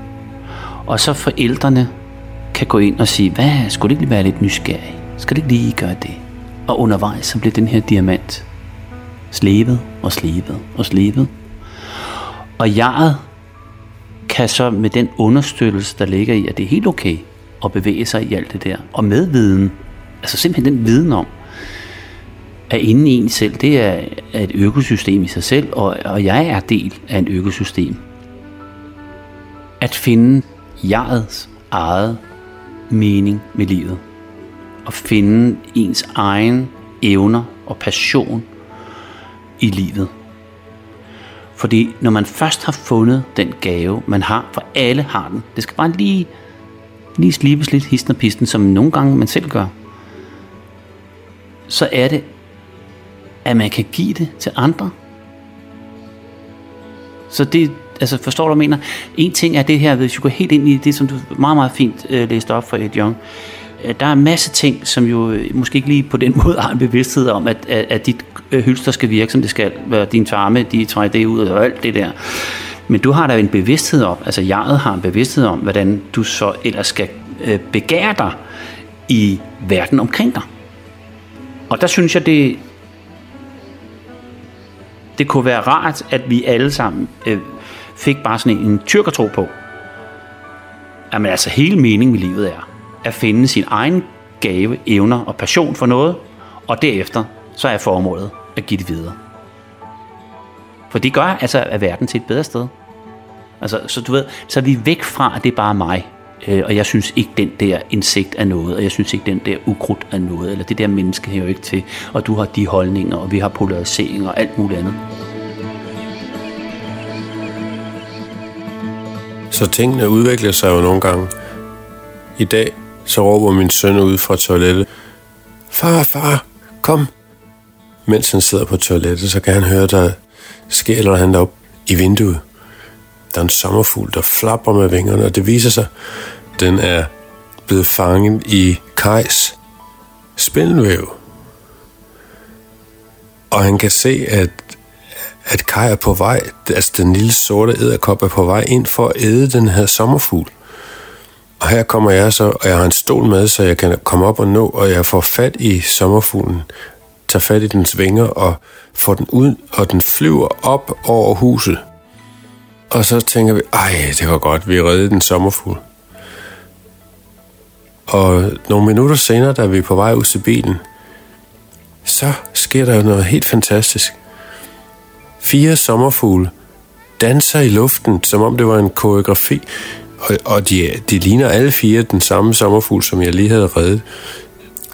[0.87, 1.89] Og så forældrene
[2.53, 4.95] kan gå ind og sige, hvad, skulle det ikke være lidt nysgerrig?
[5.17, 6.13] Skal det ikke lige gøre det?
[6.67, 8.45] Og undervejs så bliver den her diamant
[9.31, 11.27] slebet og slebet og slebet.
[12.57, 13.17] Og jeget
[14.29, 17.17] kan så med den understøttelse, der ligger i, at det er helt okay
[17.65, 19.71] at bevæge sig i alt det der, og med viden,
[20.21, 21.25] altså simpelthen den viden om,
[22.69, 23.99] at inden i en selv, det er,
[24.33, 27.95] et økosystem i sig selv, og, og jeg er del af en økosystem.
[29.81, 30.41] At finde
[30.83, 32.17] jegets eget
[32.89, 33.97] mening med livet.
[34.85, 36.69] Og finde ens egen
[37.01, 38.43] evner og passion
[39.59, 40.07] i livet.
[41.55, 45.63] Fordi når man først har fundet den gave, man har, for alle har den, det
[45.63, 46.27] skal bare lige,
[47.19, 49.65] lige slibes lidt histen og pisten, som nogle gange man selv gør,
[51.67, 52.23] så er det,
[53.45, 54.89] at man kan give det til andre.
[57.29, 58.83] Så det, altså forstår du, hvad jeg mener?
[59.17, 61.57] En ting er det her, hvis du går helt ind i det, som du meget,
[61.57, 63.15] meget fint øh, læste op for Ed Young.
[63.85, 66.59] Øh, der er en masse ting, som jo øh, måske ikke lige på den måde
[66.59, 69.71] har en bevidsthed om, at, at, at dit øh, hylster skal virke, som det skal.
[70.11, 72.11] Din tarme, de træder det ud og alt det der.
[72.91, 76.23] Men du har da en bevidsthed om, altså jeg har en bevidsthed om, hvordan du
[76.23, 77.09] så ellers skal
[77.43, 78.31] øh, begære dig
[79.09, 80.41] i verden omkring dig.
[81.69, 82.59] Og der synes jeg, det,
[85.17, 87.39] det kunne være rart, at vi alle sammen øh,
[87.95, 89.47] fik bare sådan en, en tyrkertro på.
[91.13, 92.69] Jamen altså, hele meningen med livet er
[93.05, 94.03] at finde sin egen
[94.39, 96.15] gave, evner og passion for noget,
[96.67, 97.23] og derefter
[97.55, 99.13] så er formålet at give det videre.
[100.89, 102.67] For det gør altså at verden til et bedre sted.
[103.61, 106.07] Altså, så du ved, så er vi væk fra, at det er bare mig.
[106.47, 109.41] Øh, og jeg synes ikke, den der insekt er noget, og jeg synes ikke, den
[109.45, 111.83] der ukrudt er noget, eller det der menneske hører jo ikke til,
[112.13, 114.93] og du har de holdninger, og vi har polarisering og alt muligt andet.
[119.51, 121.27] Så tingene udvikler sig jo nogle gange.
[122.37, 122.71] I dag
[123.05, 124.87] så råber min søn ud fra toilettet,
[125.69, 126.45] Far, far,
[126.81, 127.07] kom.
[128.05, 130.11] Mens han sidder på toilettet, så kan han høre, der
[130.69, 131.53] sker eller han op
[131.87, 132.39] i vinduet.
[133.35, 135.85] Der er en sommerfugl, der flapper med vingerne, og det viser sig,
[136.59, 137.03] den er
[137.67, 139.55] blevet fanget i Kajs
[140.35, 141.13] spindelvæv.
[143.49, 144.49] Og han kan se, at,
[145.45, 149.07] at Kaj er på vej, altså den lille sorte æderkop er på vej ind for
[149.07, 150.49] at æde den her sommerfugl.
[151.59, 154.25] Og her kommer jeg så, og jeg har en stol med, så jeg kan komme
[154.25, 156.61] op og nå, og jeg får fat i sommerfuglen,
[157.27, 158.55] tager fat i dens vinger og
[158.93, 161.77] får den ud, og den flyver op over huset.
[162.89, 165.77] Og så tænker vi, ej, det var godt, vi reddede den sommerfugl.
[168.07, 170.75] Og nogle minutter senere, da vi er på vej ud til bilen,
[172.03, 174.13] så sker der jo noget helt fantastisk.
[175.39, 176.49] Fire sommerfugle
[177.21, 179.61] danser i luften, som om det var en koreografi.
[180.19, 184.01] Og, og de, de ligner alle fire den samme sommerfugl, som jeg lige havde reddet.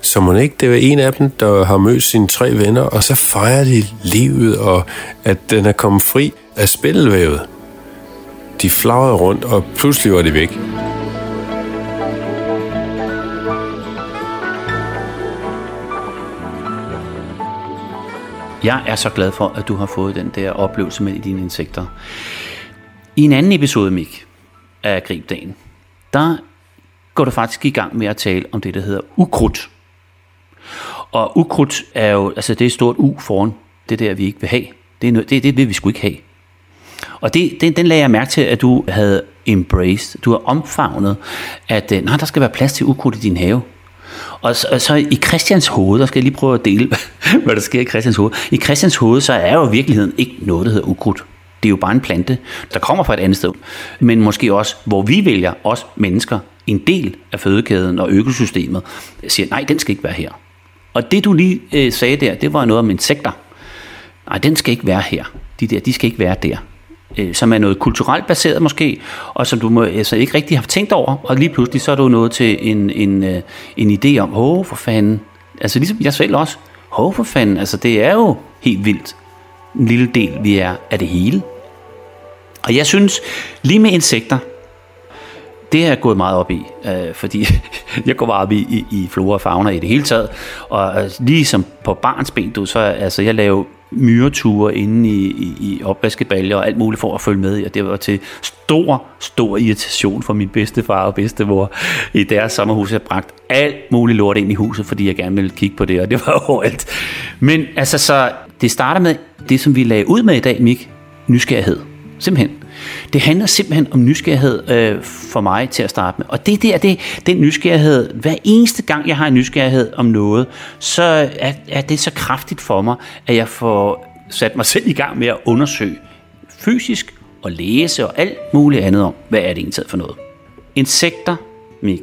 [0.02, 3.04] Så må ikke det var en af dem, der har mødt sine tre venner, og
[3.04, 4.84] så fejrer de livet, og
[5.24, 7.42] at den er kommet fri af spindelvævet.
[8.62, 10.60] De flagrede rundt, og pludselig var de væk.
[18.64, 21.86] Jeg er så glad for, at du har fået den der oplevelse med dine insekter.
[23.16, 24.26] I en anden episode, Mik,
[24.84, 25.56] af Gribdagen,
[26.14, 26.38] der
[27.14, 29.70] går du faktisk i gang med at tale om det, der hedder ukrudt.
[31.12, 33.54] Og ukrudt er jo, altså det er et stort U foran
[33.90, 34.66] det der, vi ikke vil have.
[35.02, 36.16] Det, er noget, det, det vil vi sgu ikke have.
[37.22, 41.16] Og det, den, den lagde jeg mærke til, at du havde embraced, du har omfavnet,
[41.70, 43.62] at øh, nej, der skal være plads til ukrudt i din have.
[44.42, 46.90] Og så, og så i Christians hoved, der skal jeg lige prøve at dele,
[47.46, 48.32] hvad der sker i Christians hoved.
[48.52, 51.24] I Christians hoved, så er jo i virkeligheden ikke noget, der hedder ukrudt.
[51.64, 52.38] Det er jo bare en plante,
[52.74, 53.52] der kommer fra et andet sted.
[54.00, 58.84] Men måske også, hvor vi vælger, os mennesker, en del af fødekæden og økosystemet,
[59.28, 60.32] siger, nej, den skal ikke være her.
[60.94, 63.32] Og det du lige øh, sagde der, det var noget om insekter.
[64.30, 65.24] Nej, den skal ikke være her.
[65.60, 66.58] De der, de skal ikke være der.
[67.18, 69.00] Øh, som er noget kulturelt baseret måske,
[69.34, 71.96] og som du må, altså, ikke rigtig har tænkt over, og lige pludselig så er
[71.96, 73.42] du nået til en, en, øh,
[73.78, 75.22] en idé om, åh for fanden,
[75.62, 76.58] altså ligesom jeg selv også,
[76.98, 79.16] åh for fanden, altså det er jo helt vildt,
[79.80, 81.42] en lille del vi er af det hele.
[82.64, 83.20] Og jeg synes,
[83.64, 84.38] lige med insekter,
[85.72, 87.48] det er jeg gået meget op i, øh, fordi
[88.06, 90.30] jeg går meget op i, i, i flora og fauna i det hele taget.
[90.70, 95.56] Og altså, ligesom på barns ben, du, så altså, jeg laver myreture inde i, i,
[95.60, 99.04] i opvaskebaljer og alt muligt for at følge med i, og det var til stor,
[99.20, 101.72] stor irritation for min bedstefar og bedstemor
[102.14, 102.92] i deres sommerhus.
[102.92, 106.02] Jeg bragt alt muligt lort ind i huset, fordi jeg gerne ville kigge på det,
[106.02, 106.88] og det var overalt.
[107.40, 109.16] Men altså, så det starter med
[109.50, 110.90] det, som vi lagde ud med i dag, Mik,
[111.28, 111.95] nysgerrighed.
[112.20, 112.64] Simpelthen.
[113.14, 116.26] Det handler simpelthen om nysgerrighed øh, for mig til at starte med.
[116.30, 120.48] Og det der, det, den nysgerrighed, hver eneste gang jeg har en nysgerrighed om noget,
[120.80, 121.04] så
[121.40, 122.96] er, er det så kraftigt for mig,
[123.28, 125.98] at jeg får sat mig selv i gang med at undersøge
[126.50, 130.16] fysisk og læse og alt muligt andet om, hvad er det egentlig for noget.
[130.76, 131.36] Insekter,
[131.82, 132.02] Mik.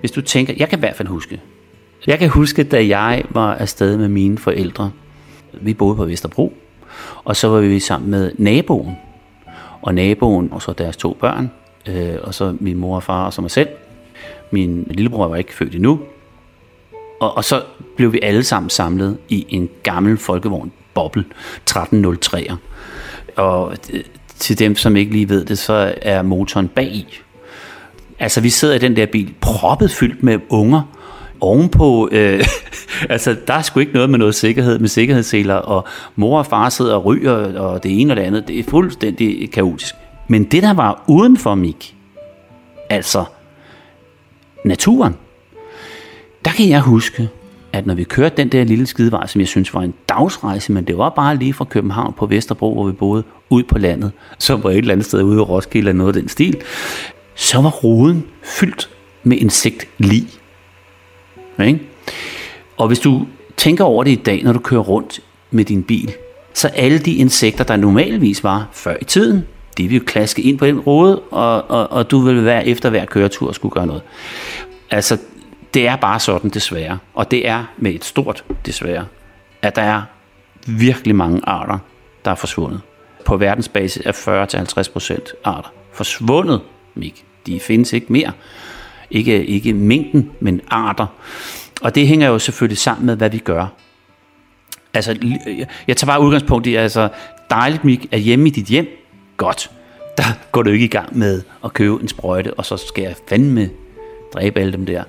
[0.00, 1.40] Hvis du tænker, jeg kan i hvert fald huske,
[2.06, 4.90] jeg kan huske, da jeg var afsted med mine forældre.
[5.60, 6.54] Vi boede på Vesterbro,
[7.24, 8.96] og så var vi sammen med naboen,
[9.82, 11.50] og naboen, og så deres to børn,
[11.88, 13.68] øh, og så min mor og far og så mig selv.
[14.50, 16.00] Min lillebror var ikke født endnu.
[17.20, 17.62] Og, og så
[17.96, 21.24] blev vi alle sammen samlet i en gammel folkevogn, Boble
[21.70, 22.54] 1303'er.
[23.36, 24.00] Og øh,
[24.38, 27.18] til dem, som ikke lige ved det, så er motoren bag i.
[28.18, 30.82] Altså, vi sidder i den der bil, proppet fyldt med unger,
[31.40, 32.44] ovenpå, øh,
[33.08, 35.86] altså der er sgu ikke noget med noget sikkerhed, med sikkerhedsseler, og
[36.16, 39.50] mor og far sidder og ryger, og det ene og det andet, det er fuldstændig
[39.50, 39.94] kaotisk.
[40.28, 41.96] Men det, der var uden for Mik,
[42.90, 43.24] altså
[44.64, 45.14] naturen,
[46.44, 47.28] der kan jeg huske,
[47.72, 50.84] at når vi kørte den der lille skidevej, som jeg synes var en dagsrejse, men
[50.84, 54.64] det var bare lige fra København på Vesterbro, hvor vi boede, ud på landet, som
[54.64, 56.56] var et eller andet sted ude i Roskilde eller noget af den stil,
[57.34, 58.90] så var roden fyldt
[59.22, 60.39] med insektlig.
[61.66, 61.80] Ikke?
[62.76, 66.12] Og hvis du tænker over det i dag, når du kører rundt med din bil,
[66.54, 69.46] så alle de insekter, der normalvis var før i tiden,
[69.78, 72.90] de vil jo klaske ind på den rode, og, og, og du vil være efter
[72.90, 74.02] hver køretur og skulle gøre noget.
[74.90, 75.18] Altså,
[75.74, 79.06] det er bare sådan desværre, og det er med et stort desværre,
[79.62, 80.02] at der er
[80.66, 81.78] virkelig mange arter,
[82.24, 82.80] der er forsvundet.
[83.24, 86.60] På verdensbasis er 40-50% arter forsvundet,
[86.94, 87.24] Mik.
[87.46, 88.32] De findes ikke mere.
[89.10, 91.06] Ikke, ikke mængden, men arter.
[91.82, 93.66] Og det hænger jo selvfølgelig sammen med, hvad vi gør.
[94.94, 95.12] Altså,
[95.46, 97.08] øh, jeg tager bare udgangspunkt i, altså,
[97.50, 98.88] dejligt, Mik, at hjemme i dit hjem,
[99.36, 99.70] godt.
[100.16, 103.14] Der går du ikke i gang med at købe en sprøjte, og så skal jeg
[103.28, 103.70] fandme
[104.34, 105.04] dræbe alle dem der.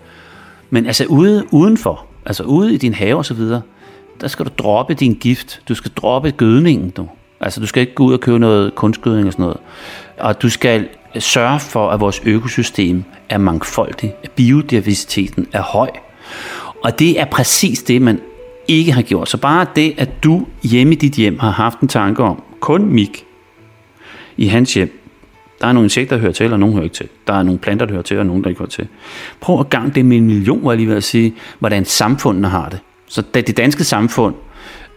[0.70, 3.62] Men altså ude, udenfor, altså ude i din have og så videre,
[4.22, 5.62] der skal du droppe din gift.
[5.68, 7.08] Du skal droppe gødningen, du.
[7.40, 9.58] Altså du skal ikke gå ud og købe noget kunstgødning og sådan noget.
[10.18, 10.90] Og du skal
[11.20, 15.90] sørge for, at vores økosystem er mangfoldigt, at biodiversiteten er høj.
[16.84, 18.20] Og det er præcis det, man
[18.68, 19.30] ikke har gjort.
[19.30, 22.86] Så bare det, at du hjemme i dit hjem har haft en tanke om, kun
[22.86, 23.26] Mik
[24.38, 24.98] i hans hjem,
[25.62, 27.08] der er nogle insekter, der hører til, og nogle hører ikke til.
[27.28, 28.88] Der er nogle planter, der hører til, og nogle, der ikke hører til.
[29.42, 32.48] Prøv at gang det med en million, var jeg lige ved at sige, hvordan samfundene
[32.48, 32.80] har det.
[33.08, 34.36] Så det danske samfund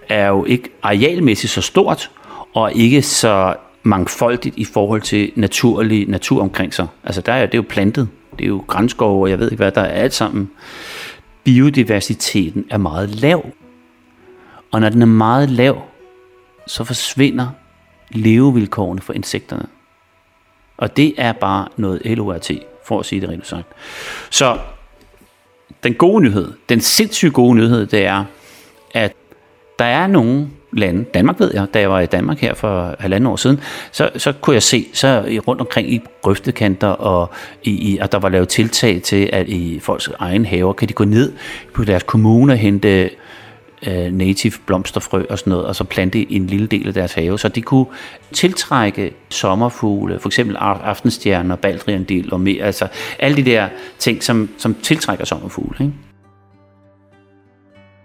[0.09, 2.11] er jo ikke arealmæssigt så stort,
[2.55, 3.55] og ikke så
[3.85, 6.87] mangfoldigt i forhold til naturlig natur omkring sig.
[7.05, 8.09] Altså der er det er jo plantet,
[8.39, 10.51] det er jo grænskov, og jeg ved ikke hvad, der er alt sammen.
[11.45, 13.47] Biodiversiteten er meget lav.
[14.73, 15.83] Og når den er meget lav,
[16.67, 17.49] så forsvinder
[18.11, 19.67] levevilkårene for insekterne.
[20.77, 22.51] Og det er bare noget LORT,
[22.85, 23.67] for at sige det rent sagt.
[24.31, 24.59] Så
[25.83, 28.25] den gode nyhed, den sindssygt gode nyhed, det er,
[28.95, 29.13] at
[29.79, 33.27] der er nogen, lande, Danmark ved jeg, da jeg var i Danmark her for halvanden
[33.27, 33.61] år siden,
[33.93, 37.31] så, så kunne jeg se, så rundt omkring i grøftekanter, og,
[37.63, 40.93] i, i, at der var lavet tiltag til, at i folks egen haver, kan de
[40.93, 41.33] gå ned
[41.75, 43.11] på deres kommune og hente
[43.87, 47.39] øh, native blomsterfrø og sådan noget, og så plante en lille del af deres have,
[47.39, 47.87] så de kunne
[48.33, 53.69] tiltrække sommerfugle, for eksempel aftenstjerner, baldriandel og mere, altså alle de der
[53.99, 55.77] ting, som, som tiltrækker sommerfugle.
[55.81, 55.93] Ikke?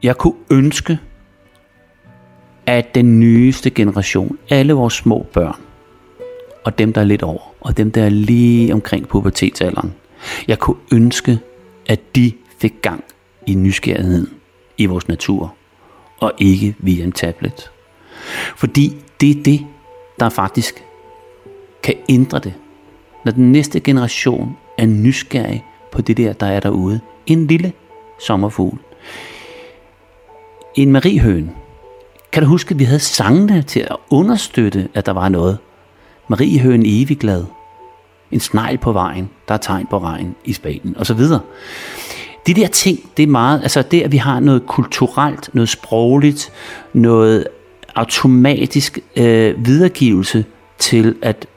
[0.04, 1.00] Jeg kunne ønske,
[2.78, 5.62] at den nyeste generation, alle vores små børn,
[6.64, 9.94] og dem, der er lidt over, og dem, der er lige omkring pubertetsalderen,
[10.48, 11.40] jeg kunne ønske,
[11.88, 13.04] at de fik gang
[13.48, 14.30] i nysgerrigheden
[14.78, 15.54] i vores natur,
[16.20, 17.72] og ikke via en tablet.
[18.56, 19.66] Fordi det er det,
[20.20, 20.84] der faktisk
[21.84, 22.54] kan ændre det.
[23.26, 27.00] Når den næste generation er nysgerrig på det der, der er derude.
[27.26, 27.74] En lille
[28.20, 28.78] sommerfugl.
[30.76, 31.52] En mariehøn,
[32.32, 35.58] kan du huske, at vi havde sangene til at understøtte, at der var noget?
[36.28, 37.46] Marie Høen evig glad.
[38.32, 41.40] En snegl på vejen, der er tegn på regn i Spanien, og så videre.
[42.48, 46.52] De der ting, det er meget, altså det, at vi har noget kulturelt, noget sprogligt,
[46.94, 47.48] noget
[47.96, 50.46] automatisk øh, videregivelse
[50.78, 51.48] til at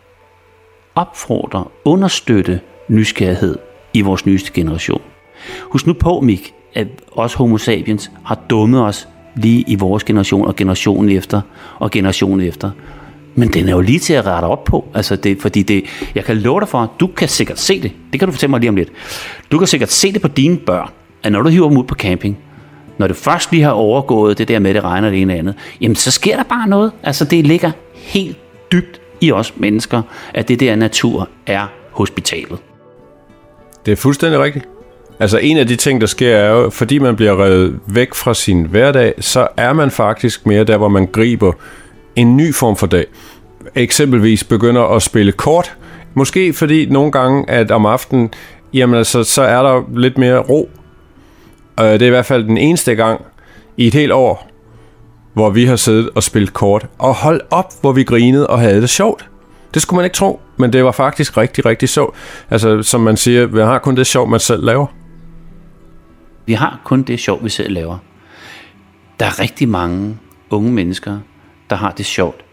[0.94, 3.58] opfordre, understøtte nysgerrighed
[3.94, 5.02] i vores nyeste generation.
[5.62, 10.46] Husk nu på, Mik, at os homo sapiens har dummet os lige i vores generation
[10.46, 11.40] og generationen efter
[11.78, 12.70] og generationen efter.
[13.34, 14.88] Men den er jo lige til at rette op på.
[14.94, 17.92] Altså det, fordi det, jeg kan love dig for, du kan sikkert se det.
[18.12, 18.88] Det kan du fortælle mig lige om lidt.
[19.52, 20.88] Du kan sikkert se det på dine børn,
[21.22, 22.38] at når du hiver dem ud på camping,
[22.98, 25.38] når du først lige har overgået det der med, at det regner det ene og
[25.38, 26.92] andet, jamen så sker der bare noget.
[27.02, 28.36] Altså det ligger helt
[28.72, 30.02] dybt i os mennesker,
[30.34, 32.58] at det der natur er hospitalet.
[33.86, 34.68] Det er fuldstændig rigtigt.
[35.22, 38.34] Altså en af de ting, der sker, er jo, fordi man bliver revet væk fra
[38.34, 41.52] sin hverdag, så er man faktisk mere der, hvor man griber
[42.16, 43.06] en ny form for dag.
[43.74, 45.76] Eksempelvis begynder at spille kort.
[46.14, 48.30] Måske fordi nogle gange, at om aftenen,
[48.74, 50.70] jamen altså, så er der lidt mere ro.
[51.80, 53.20] Øh, det er i hvert fald den eneste gang
[53.76, 54.48] i et helt år,
[55.34, 56.86] hvor vi har siddet og spillet kort.
[56.98, 59.28] Og hold op, hvor vi grinede og havde det sjovt.
[59.74, 62.16] Det skulle man ikke tro, men det var faktisk rigtig, rigtig sjovt.
[62.50, 64.86] Altså, som man siger, vi har kun det sjov, man selv laver.
[66.46, 67.98] Vi har kun det sjov, vi selv laver.
[69.20, 70.16] Der er rigtig mange
[70.50, 71.18] unge mennesker,
[71.70, 72.44] der har det sjovt.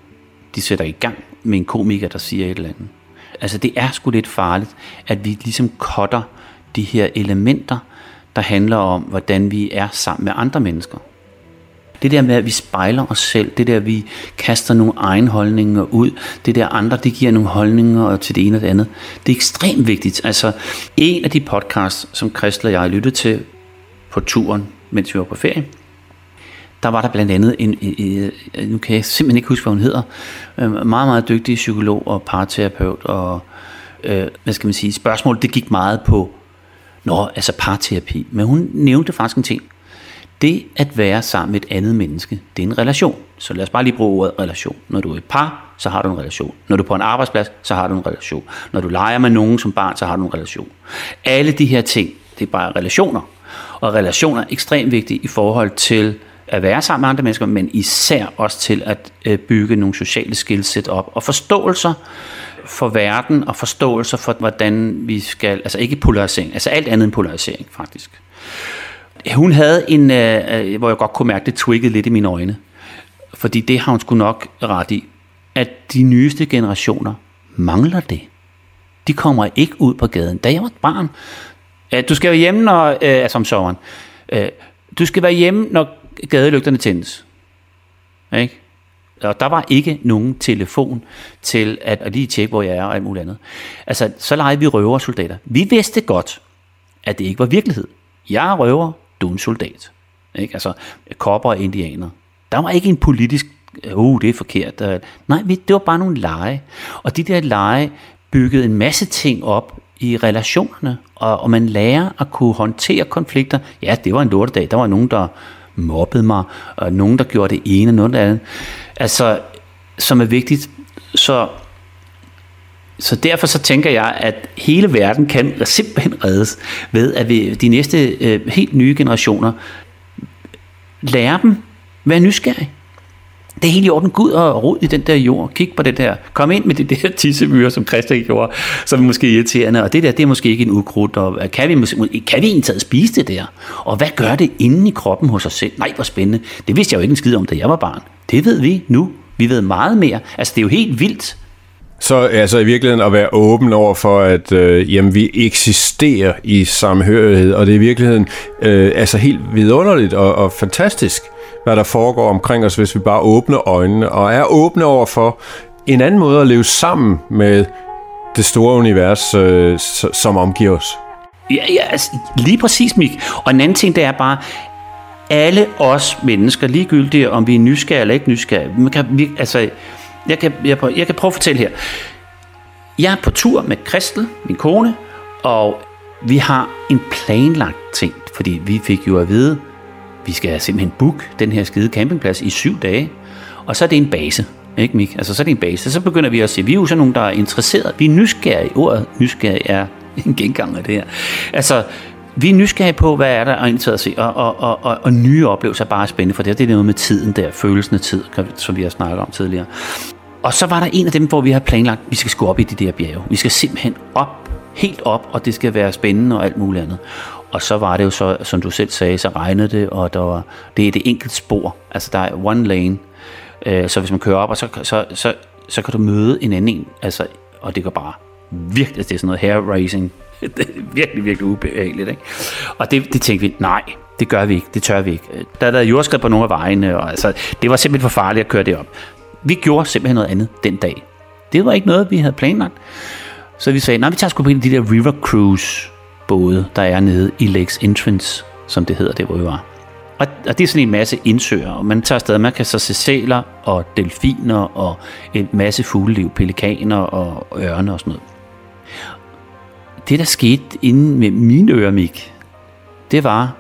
[0.56, 2.88] De sætter i gang med en komiker, der siger et eller andet.
[3.42, 4.76] Altså det er sgu lidt farligt,
[5.08, 6.22] at vi ligesom kotter
[6.76, 7.78] de her elementer,
[8.36, 10.98] der handler om, hvordan vi er sammen med andre mennesker.
[12.02, 14.06] Det der med, at vi spejler os selv, det der, at vi
[14.38, 16.12] kaster nogle egen holdninger ud,
[16.46, 18.88] det der andre, det giver nogle holdninger til det ene og det andet,
[19.26, 20.22] det er ekstremt vigtigt.
[20.24, 20.52] Altså,
[20.98, 23.46] en af de podcasts, som Christel og jeg lyttede til
[24.10, 25.66] på turen, mens vi var på ferie,
[26.84, 27.96] der var der blandt andet en, en,
[28.54, 30.02] en, nu kan jeg simpelthen ikke huske, hvad hun hedder,
[30.58, 33.40] øh, meget, meget dygtig psykolog og parterapeut, og
[34.04, 36.32] øh, hvad skal man sige, spørgsmål, det gik meget på,
[37.04, 39.62] nå, altså parterapi, men hun nævnte faktisk en ting,
[40.42, 43.16] det at være sammen med et andet menneske, det er en relation.
[43.38, 44.76] Så lad os bare lige bruge ordet relation.
[44.90, 46.56] Når du er et par, så har du en relation.
[46.68, 48.44] Når du er på en arbejdsplads, så har du en relation.
[48.72, 50.68] Når du leger med nogen som barn, så har du en relation.
[51.26, 53.22] Alle de her ting, det er bare relationer.
[53.82, 57.70] Og relationer er ekstremt vigtige i forhold til at være sammen med andre mennesker, men
[57.74, 61.94] især også til at øh, bygge nogle sociale skillset op og forståelser
[62.66, 67.12] for verden og forståelser for, hvordan vi skal, altså ikke polarisering, altså alt andet end
[67.12, 68.22] polarisering faktisk.
[69.36, 72.28] Hun havde en, øh, øh hvor jeg godt kunne mærke, det twiggede lidt i mine
[72.28, 72.58] øjne,
[73.34, 75.04] fordi det har hun sgu nok ret i,
[75.56, 77.14] at de nyeste generationer
[77.56, 78.22] mangler det.
[79.08, 80.38] De kommer ikke ud på gaden.
[80.38, 80.74] Da jeg var et
[81.92, 83.76] barn, du skal være hjemme, når, øh, altså om sommeren,
[84.32, 84.50] øh,
[85.00, 85.88] du skal være hjemme, når
[86.30, 87.26] gadelygterne tændes.
[88.34, 88.60] Ikke?
[89.22, 91.04] Og der var ikke nogen telefon
[91.42, 93.38] til at, at lige tjekke, hvor jeg er og alt muligt andet.
[93.88, 95.38] Altså, så legede vi røversoldater.
[95.46, 96.42] Vi vidste godt,
[97.04, 97.88] at det ikke var virkelighed.
[98.30, 99.92] Jeg er røver, du er en soldat.
[100.36, 100.54] Ikke?
[100.54, 100.74] Altså,
[101.18, 102.10] kopper og indianer.
[102.52, 103.46] Der var ikke en politisk,
[103.94, 104.82] uh, det er forkert.
[104.82, 106.62] Øh, nej, det var bare nogle lege.
[107.04, 107.92] Og de der lege
[108.32, 113.60] byggede en masse ting op i relationerne, og, og man lærer at kunne håndtere konflikter.
[113.82, 114.68] Ja, det var en lortedag.
[114.72, 115.28] Der var nogen, der
[115.76, 116.44] mobbede mig,
[116.76, 118.40] og nogen, der gjorde det ene og noget andet.
[118.96, 119.40] Altså,
[119.98, 120.70] som er vigtigt.
[121.16, 121.48] Så,
[123.00, 126.58] så derfor så tænker jeg, at hele verden kan simpelthen reddes
[126.92, 129.52] ved, at vi, de næste øh, helt nye generationer
[131.02, 131.58] lærer dem
[132.06, 132.70] være nysgerrige.
[133.62, 134.10] Det er helt i orden.
[134.10, 135.52] Gud og rod i den der jord.
[135.54, 136.16] Kig på det der.
[136.34, 138.52] Kom ind med det der tissemyre, som Christian gjorde,
[138.86, 139.84] som er måske irriterende.
[139.84, 141.18] Og det der, det er måske ikke en ukrudt.
[141.18, 141.88] Og kan vi,
[142.28, 143.46] kan vi egentlig spise det der?
[143.86, 145.72] Og hvad gør det inde i kroppen hos os selv?
[145.78, 146.40] Nej, hvor spændende.
[146.68, 148.02] Det vidste jeg jo ikke en skid om, da jeg var barn.
[148.32, 149.12] Det ved vi nu.
[149.38, 150.20] Vi ved meget mere.
[150.38, 151.38] Altså, det er jo helt vildt.
[152.00, 156.66] Så altså i virkeligheden at være åben over for, at øh, jamen, vi eksisterer i
[156.66, 158.28] samhørighed, og det er i virkeligheden
[158.62, 161.22] øh, altså helt vidunderligt og, og fantastisk
[161.64, 165.40] hvad der foregår omkring os, hvis vi bare åbner øjnene og er åbne over for
[165.88, 167.66] en anden måde at leve sammen med
[168.36, 169.80] det store univers, øh,
[170.14, 170.98] som omgiver os.
[171.52, 173.12] Ja, ja altså, lige præcis, Mik.
[173.46, 174.38] Og en anden ting, det er bare,
[175.30, 179.70] alle os mennesker, ligegyldigt om vi er nysgerrige eller ikke nysgerrige, man kan, vi, altså,
[180.30, 181.70] jeg kan, jeg, jeg kan prøve at fortælle her.
[183.00, 184.96] Jeg er på tur med Kristel, min kone,
[185.44, 185.78] og
[186.22, 189.60] vi har en planlagt ting, fordi vi fik jo at vide,
[190.26, 193.12] vi skal simpelthen booke den her skide campingplads i syv dage,
[193.66, 194.46] og så er det en base.
[194.78, 195.16] Ikke, Mik?
[195.16, 195.92] Altså, så er det en base.
[195.92, 197.96] Så begynder vi at se, vi er jo sådan nogen, der er interesseret.
[197.98, 198.78] Vi er nysgerrige.
[198.78, 199.86] Ordet nysgerrig er
[200.26, 201.04] en gengang af det her.
[201.54, 201.84] Altså,
[202.36, 205.14] vi er nysgerrige på, hvad er der at at se, og, og, og, og, og
[205.14, 208.02] nye oplevelser er bare spændende, for det, det er noget med tiden der, følelsen af
[208.02, 208.24] tid,
[208.56, 209.66] som vi har snakket om tidligere.
[210.44, 212.48] Og så var der en af dem, hvor vi har planlagt, at vi skal gå
[212.48, 213.24] op i de der bjerge.
[213.30, 216.98] Vi skal simpelthen op, helt op, og det skal være spændende og alt muligt andet.
[217.52, 220.20] Og så var det jo så, som du selv sagde, så regnede det, og der
[220.20, 220.44] var,
[220.78, 221.76] det er det enkelt spor.
[221.92, 222.98] Altså der er one lane.
[223.66, 225.34] Øh, så hvis man kører op, og så, så, så,
[225.70, 227.28] så kan du møde en anden en, altså,
[227.62, 228.14] og det går bare
[228.52, 230.12] virkelig, det er sådan noget hair racing.
[230.42, 232.10] det er virkelig, virkelig ubehageligt.
[232.10, 232.22] Ikke?
[232.78, 233.82] Og det, det tænkte vi, nej,
[234.20, 235.46] det gør vi ikke, det tør vi ikke.
[235.62, 238.46] Der er der jordskred på nogle af vejene, og altså, det var simpelthen for farligt
[238.46, 238.88] at køre det op.
[239.44, 241.04] Vi gjorde simpelthen noget andet den dag.
[241.54, 242.74] Det var ikke noget, vi havde planlagt.
[243.58, 245.90] Så vi sagde, nej, vi tager sgu på en af de der river cruise
[246.30, 249.66] både, der er nede i Lakes Entrance, som det hedder, det hvor vi var.
[250.20, 252.80] Og, og det er sådan en masse indsøer, og man tager afsted, man kan så
[252.80, 254.96] se sæler og delfiner og
[255.34, 258.24] en masse fugleliv, pelikaner og ørne og sådan noget.
[260.10, 262.34] Det, der skete inden med mine øremik,
[263.12, 263.56] det var,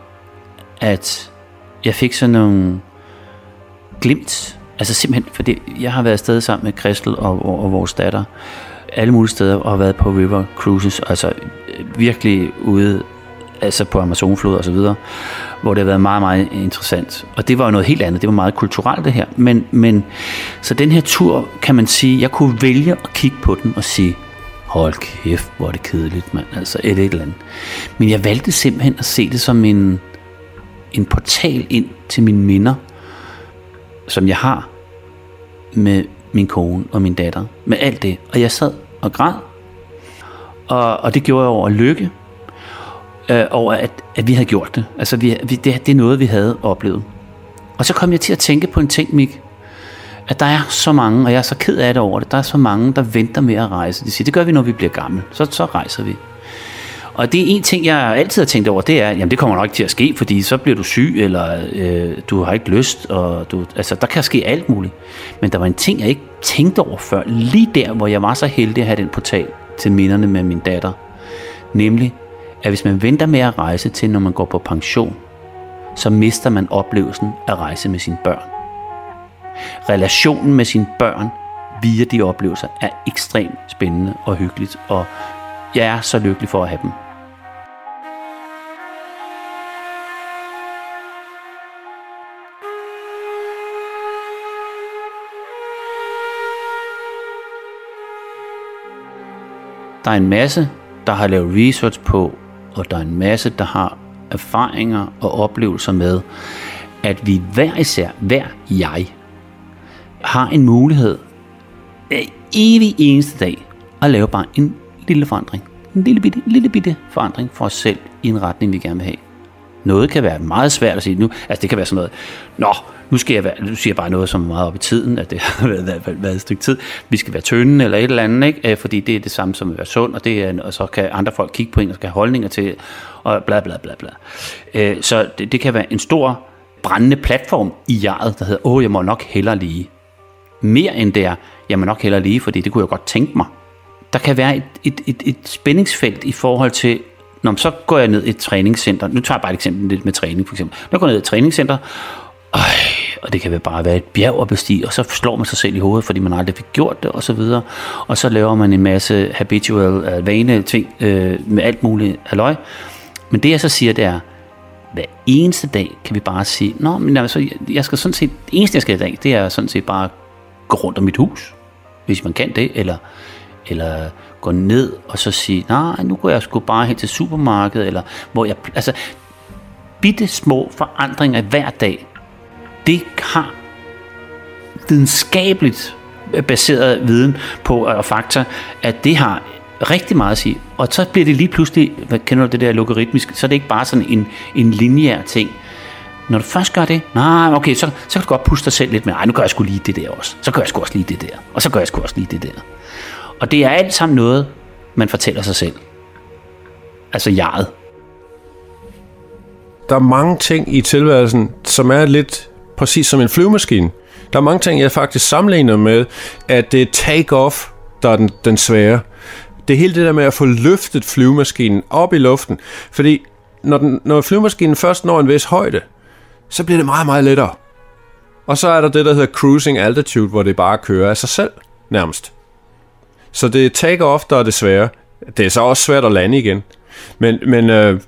[0.81, 1.31] at
[1.85, 2.81] jeg fik sådan nogle
[4.01, 4.59] glimt.
[4.79, 8.23] Altså simpelthen, fordi jeg har været afsted sammen med Kristel og, og, og vores datter,
[8.93, 11.33] alle mulige steder, og har været på river cruises, altså
[11.97, 13.03] virkelig ude
[13.61, 14.95] altså på Amazonflod og så videre,
[15.61, 17.27] hvor det har været meget, meget interessant.
[17.35, 19.25] Og det var jo noget helt andet, det var meget kulturelt det her.
[19.35, 20.03] Men, men
[20.61, 23.83] så den her tur, kan man sige, jeg kunne vælge at kigge på den og
[23.83, 24.17] sige,
[24.65, 27.35] hold kæft, hvor er det kedeligt, mand, altså et, et eller andet.
[27.97, 29.99] Men jeg valgte simpelthen at se det som en,
[30.91, 32.75] en portal ind til mine minder,
[34.07, 34.69] som jeg har
[35.73, 38.17] med min kone og min datter, med alt det.
[38.33, 39.33] Og jeg sad og græd,
[40.69, 42.09] og, og det gjorde jeg over lykke,
[43.29, 44.85] øh, over at, at vi havde gjort det.
[44.97, 47.03] Altså, vi, vi, det, det er noget, vi havde oplevet.
[47.77, 49.41] Og så kom jeg til at tænke på en ting, Mik,
[50.27, 52.37] at der er så mange, og jeg er så ked af det over det, der
[52.37, 54.05] er så mange, der venter med at rejse.
[54.05, 55.23] De siger, det gør vi, når vi bliver gamle.
[55.31, 56.15] Så, så rejser vi.
[57.13, 59.55] Og det er en ting, jeg altid har tænkt over, det er, jamen det kommer
[59.55, 62.69] nok ikke til at ske, fordi så bliver du syg, eller øh, du har ikke
[62.69, 64.93] lyst, og du, altså der kan ske alt muligt.
[65.41, 68.33] Men der var en ting, jeg ikke tænkte over før, lige der, hvor jeg var
[68.33, 69.47] så heldig at have den portal
[69.79, 70.91] til minderne med min datter.
[71.73, 72.15] Nemlig,
[72.63, 75.15] at hvis man venter med at rejse til, når man går på pension,
[75.95, 78.49] så mister man oplevelsen at rejse med sine børn.
[79.89, 81.27] Relationen med sine børn
[81.81, 85.05] via de oplevelser er ekstremt spændende og hyggeligt, og
[85.75, 86.91] jeg er så lykkelig for at have dem.
[100.09, 100.69] Der er en masse,
[101.07, 102.35] der har lavet research på,
[102.75, 103.97] og der er en masse, der har
[104.31, 106.21] erfaringer og oplevelser med,
[107.03, 109.07] at vi hver især, hver jeg,
[110.21, 111.17] har en mulighed
[112.53, 113.65] evig eneste dag
[114.01, 114.75] at lave bare en
[115.07, 115.63] lille forandring.
[115.95, 119.05] En lille bitte, lille bitte forandring for os selv i en retning, vi gerne vil
[119.05, 119.28] have.
[119.83, 121.29] Noget kan være meget svært at sige nu.
[121.49, 122.11] Altså det kan være sådan noget,
[122.57, 122.73] nå,
[123.09, 125.19] nu skal jeg være, nu siger jeg bare noget, som er meget op i tiden,
[125.19, 126.77] at det har været, været, været et stykke tid.
[127.09, 128.71] Vi skal være tynde eller et eller andet, ikke?
[128.71, 130.85] Øh, fordi det er det samme som at være sund, og, det er, og så
[130.85, 132.75] kan andre folk kigge på en og skal have holdninger til,
[133.23, 134.09] og bla bla bla bla.
[134.73, 136.39] Øh, så det, det kan være en stor
[136.83, 139.89] brændende platform i jaret, der hedder, åh, jeg må nok hellere lige.
[140.61, 141.35] Mere end det er,
[141.69, 143.45] jeg må nok hellere lige, fordi det kunne jeg godt tænke mig.
[144.13, 146.99] Der kan være et, et, et, et spændingsfelt i forhold til,
[147.41, 149.07] når så går jeg ned i et træningscenter.
[149.07, 150.77] Nu tager jeg bare et eksempel lidt med træning, for eksempel.
[150.81, 151.77] Når jeg går ned i et træningscenter,
[152.53, 152.61] øj,
[153.21, 155.75] og det kan bare være et bjerg at bestige, og så slår man sig selv
[155.75, 157.61] i hovedet, fordi man aldrig fik gjort det, og så videre.
[158.07, 161.07] Og så laver man en masse habitual uh, vane ting uh,
[161.51, 162.55] med alt muligt halløj.
[163.29, 164.19] Men det jeg så siger, det er,
[164.93, 168.57] hver eneste dag kan vi bare sige, Nå, men altså, jeg skal sådan set, det
[168.59, 170.09] eneste jeg skal i dag, det er sådan set bare
[170.67, 171.53] gå rundt om mit hus,
[172.05, 172.97] hvis man kan det, eller,
[173.67, 174.09] eller
[174.41, 178.01] gå ned og så sige, nej, nu går jeg sgu bare hen til supermarkedet, eller
[178.31, 178.93] hvor jeg, altså,
[180.01, 182.07] bitte små forandringer hver dag,
[182.87, 183.53] det har
[184.89, 185.95] videnskabeligt
[186.33, 188.43] øh, baseret viden på øh, og fakta,
[188.83, 189.41] at det har
[189.81, 190.61] rigtig meget at sige.
[190.77, 193.55] Og så bliver det lige pludselig, hvad kender du det der logaritmisk, så er det
[193.55, 195.49] ikke bare sådan en, en lineær ting.
[196.29, 198.91] Når du først gør det, nej, okay, så, så kan du godt puste dig selv
[198.91, 200.35] lidt med, nej, nu gør jeg sgu lige det der også.
[200.41, 201.37] Så gør jeg sgu også lige det der.
[201.53, 202.61] Og så gør jeg sgu også lige det der.
[203.41, 204.47] Og det er alt sammen noget,
[204.95, 205.73] man fortæller sig selv.
[207.13, 207.67] Altså jeget.
[209.89, 213.89] Der er mange ting i tilværelsen, som er lidt præcis som en flyvemaskine.
[214.33, 216.05] Der er mange ting, jeg faktisk sammenligner med,
[216.47, 217.71] at det er take-off,
[218.03, 218.99] der er den, den svære.
[219.67, 222.59] Det er hele det der med at få løftet flyvemaskinen op i luften.
[222.91, 223.25] Fordi
[223.63, 225.81] når, den, når flyvemaskinen først når en vis højde,
[226.49, 227.53] så bliver det meget, meget lettere.
[228.47, 231.29] Og så er der det, der hedder cruising altitude, hvor det bare kører af sig
[231.29, 231.51] selv,
[231.89, 232.33] nærmest.
[233.31, 234.89] Så det er take-off, der er det svære.
[235.37, 236.63] Det er så også svært at lande igen.
[237.19, 238.01] Men, men øh,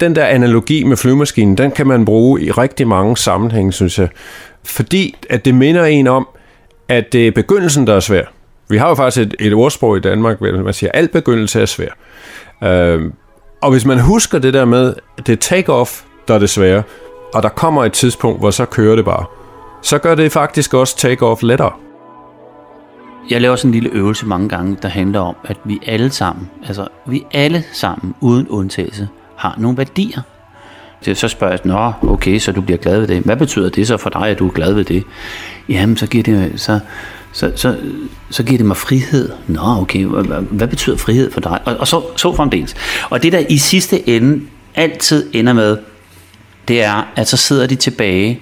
[0.00, 4.08] den der analogi med flyvemaskinen, den kan man bruge i rigtig mange sammenhænge, synes jeg.
[4.64, 6.28] Fordi at det minder en om,
[6.88, 8.24] at det er begyndelsen, der er svær.
[8.68, 11.60] Vi har jo faktisk et, et ordsprog i Danmark, hvor man siger, at al begyndelse
[11.60, 11.90] er svær.
[12.64, 13.12] Øh,
[13.62, 16.82] og hvis man husker det der med, at det er take-off, der er det svære,
[17.34, 19.24] og der kommer et tidspunkt, hvor så kører det bare,
[19.82, 21.72] så gør det faktisk også take-off lettere
[23.30, 26.50] jeg laver sådan en lille øvelse mange gange, der handler om, at vi alle sammen,
[26.66, 30.20] altså vi alle sammen, uden undtagelse, har nogle værdier.
[31.14, 33.22] Så spørger jeg, nå, okay, så du bliver glad ved det.
[33.22, 35.04] Hvad betyder det så for dig, at du er glad ved det?
[35.68, 36.80] Jamen, så giver det, så,
[37.32, 37.76] så, så,
[38.30, 39.30] så giver det mig frihed.
[39.46, 41.60] Nå, okay, hvad, hvad betyder frihed for dig?
[41.64, 42.74] Og, og så, så fremdeles.
[43.10, 45.78] Og det, der i sidste ende altid ender med,
[46.68, 48.40] det er, at så sidder de tilbage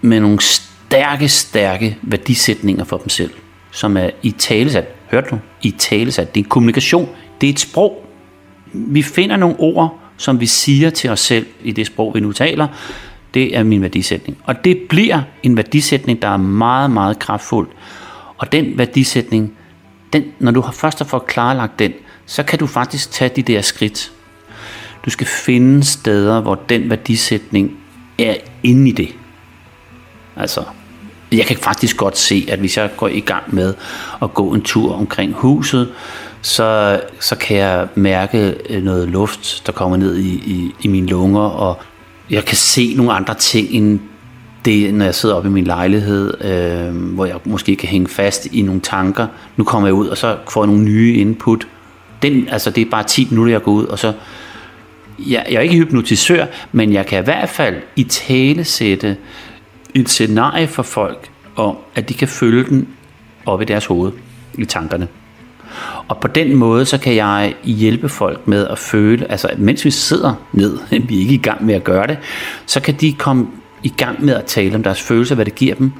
[0.00, 3.30] med nogle stærke, stærke værdisætninger for dem selv,
[3.74, 4.88] som er i talesat.
[5.10, 5.38] Hørte du?
[5.62, 6.34] I talesat.
[6.34, 7.08] Det er kommunikation.
[7.40, 8.04] Det er et sprog.
[8.72, 12.32] Vi finder nogle ord, som vi siger til os selv i det sprog, vi nu
[12.32, 12.68] taler.
[13.34, 14.38] Det er min værdisætning.
[14.44, 17.68] Og det bliver en værdisætning, der er meget, meget kraftfuld.
[18.36, 19.52] Og den værdisætning,
[20.12, 21.92] den, når du har først har fået klarlagt den,
[22.26, 24.12] så kan du faktisk tage de der skridt.
[25.04, 27.76] Du skal finde steder, hvor den værdisætning
[28.18, 29.14] er inde i det.
[30.36, 30.64] Altså,
[31.32, 33.74] jeg kan faktisk godt se, at hvis jeg går i gang med
[34.22, 35.92] at gå en tur omkring huset,
[36.42, 41.06] så, så kan jeg mærke øh, noget luft, der kommer ned i, i, i mine
[41.06, 41.78] lunger, og
[42.30, 44.00] jeg kan se nogle andre ting end
[44.64, 48.46] det, når jeg sidder oppe i min lejlighed, øh, hvor jeg måske kan hænge fast
[48.46, 49.26] i nogle tanker.
[49.56, 51.66] Nu kommer jeg ud, og så får jeg nogle nye input.
[52.22, 54.12] Den, altså det er bare 10 minutter, jeg går ud, og så...
[55.18, 59.16] Jeg, jeg er ikke hypnotisør, men jeg kan i hvert fald i tale sætte
[59.94, 62.88] et scenarie for folk, om at de kan følge den
[63.46, 64.12] op i deres hoved,
[64.58, 65.08] i tankerne.
[66.08, 69.90] Og på den måde, så kan jeg hjælpe folk med at føle, altså mens vi
[69.90, 70.78] sidder ned,
[71.08, 72.18] vi er ikke i gang med at gøre det,
[72.66, 73.46] så kan de komme
[73.82, 75.92] i gang med at tale om deres følelser, hvad det giver dem,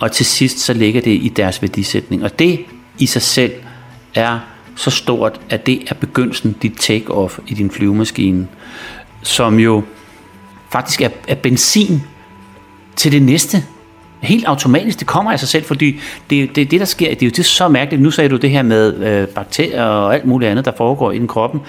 [0.00, 2.24] og til sidst så ligger det i deres værdisætning.
[2.24, 2.60] Og det
[2.98, 3.52] i sig selv
[4.14, 4.38] er
[4.76, 8.48] så stort, at det er begyndelsen, dit take-off i din flyvemaskine,
[9.22, 9.82] som jo
[10.70, 12.02] faktisk er, er benzin
[12.96, 13.64] til det næste.
[14.20, 17.26] Helt automatisk, det kommer af sig selv, fordi det, det, det der sker, det er
[17.26, 18.02] jo det så mærkeligt.
[18.02, 21.18] Nu sagde du det her med øh, bakterier og alt muligt andet, der foregår i
[21.18, 21.60] den kroppen.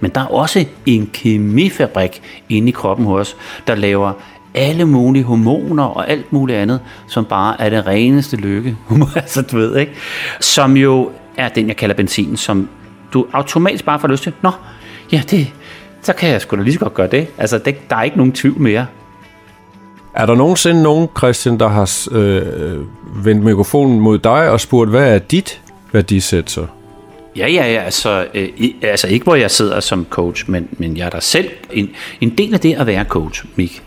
[0.00, 4.12] Men der er også en kemifabrik inde i kroppen hos os, der laver
[4.54, 8.76] alle mulige hormoner og alt muligt andet, som bare er det reneste lykke,
[9.16, 9.92] altså du ved, ikke?
[10.40, 12.68] Som jo er den, jeg kalder benzin, som
[13.12, 14.32] du automatisk bare får lyst til.
[14.42, 14.50] Nå,
[15.12, 15.52] ja, det,
[16.02, 17.26] så kan jeg sgu da lige så godt gøre det.
[17.38, 18.86] Altså, det, der er ikke nogen tvivl mere.
[20.14, 22.78] Er der nogensinde nogen, Christian, der har øh,
[23.24, 25.60] vendt mikrofonen mod dig og spurgt, hvad er dit
[25.92, 26.66] værdisæt så?
[27.36, 27.82] Ja, ja, ja.
[27.82, 28.48] Altså, øh,
[28.82, 31.50] altså ikke hvor jeg sidder som coach, men, men jeg er der selv.
[31.72, 31.90] En,
[32.20, 33.82] en del af det at være coach, Mik.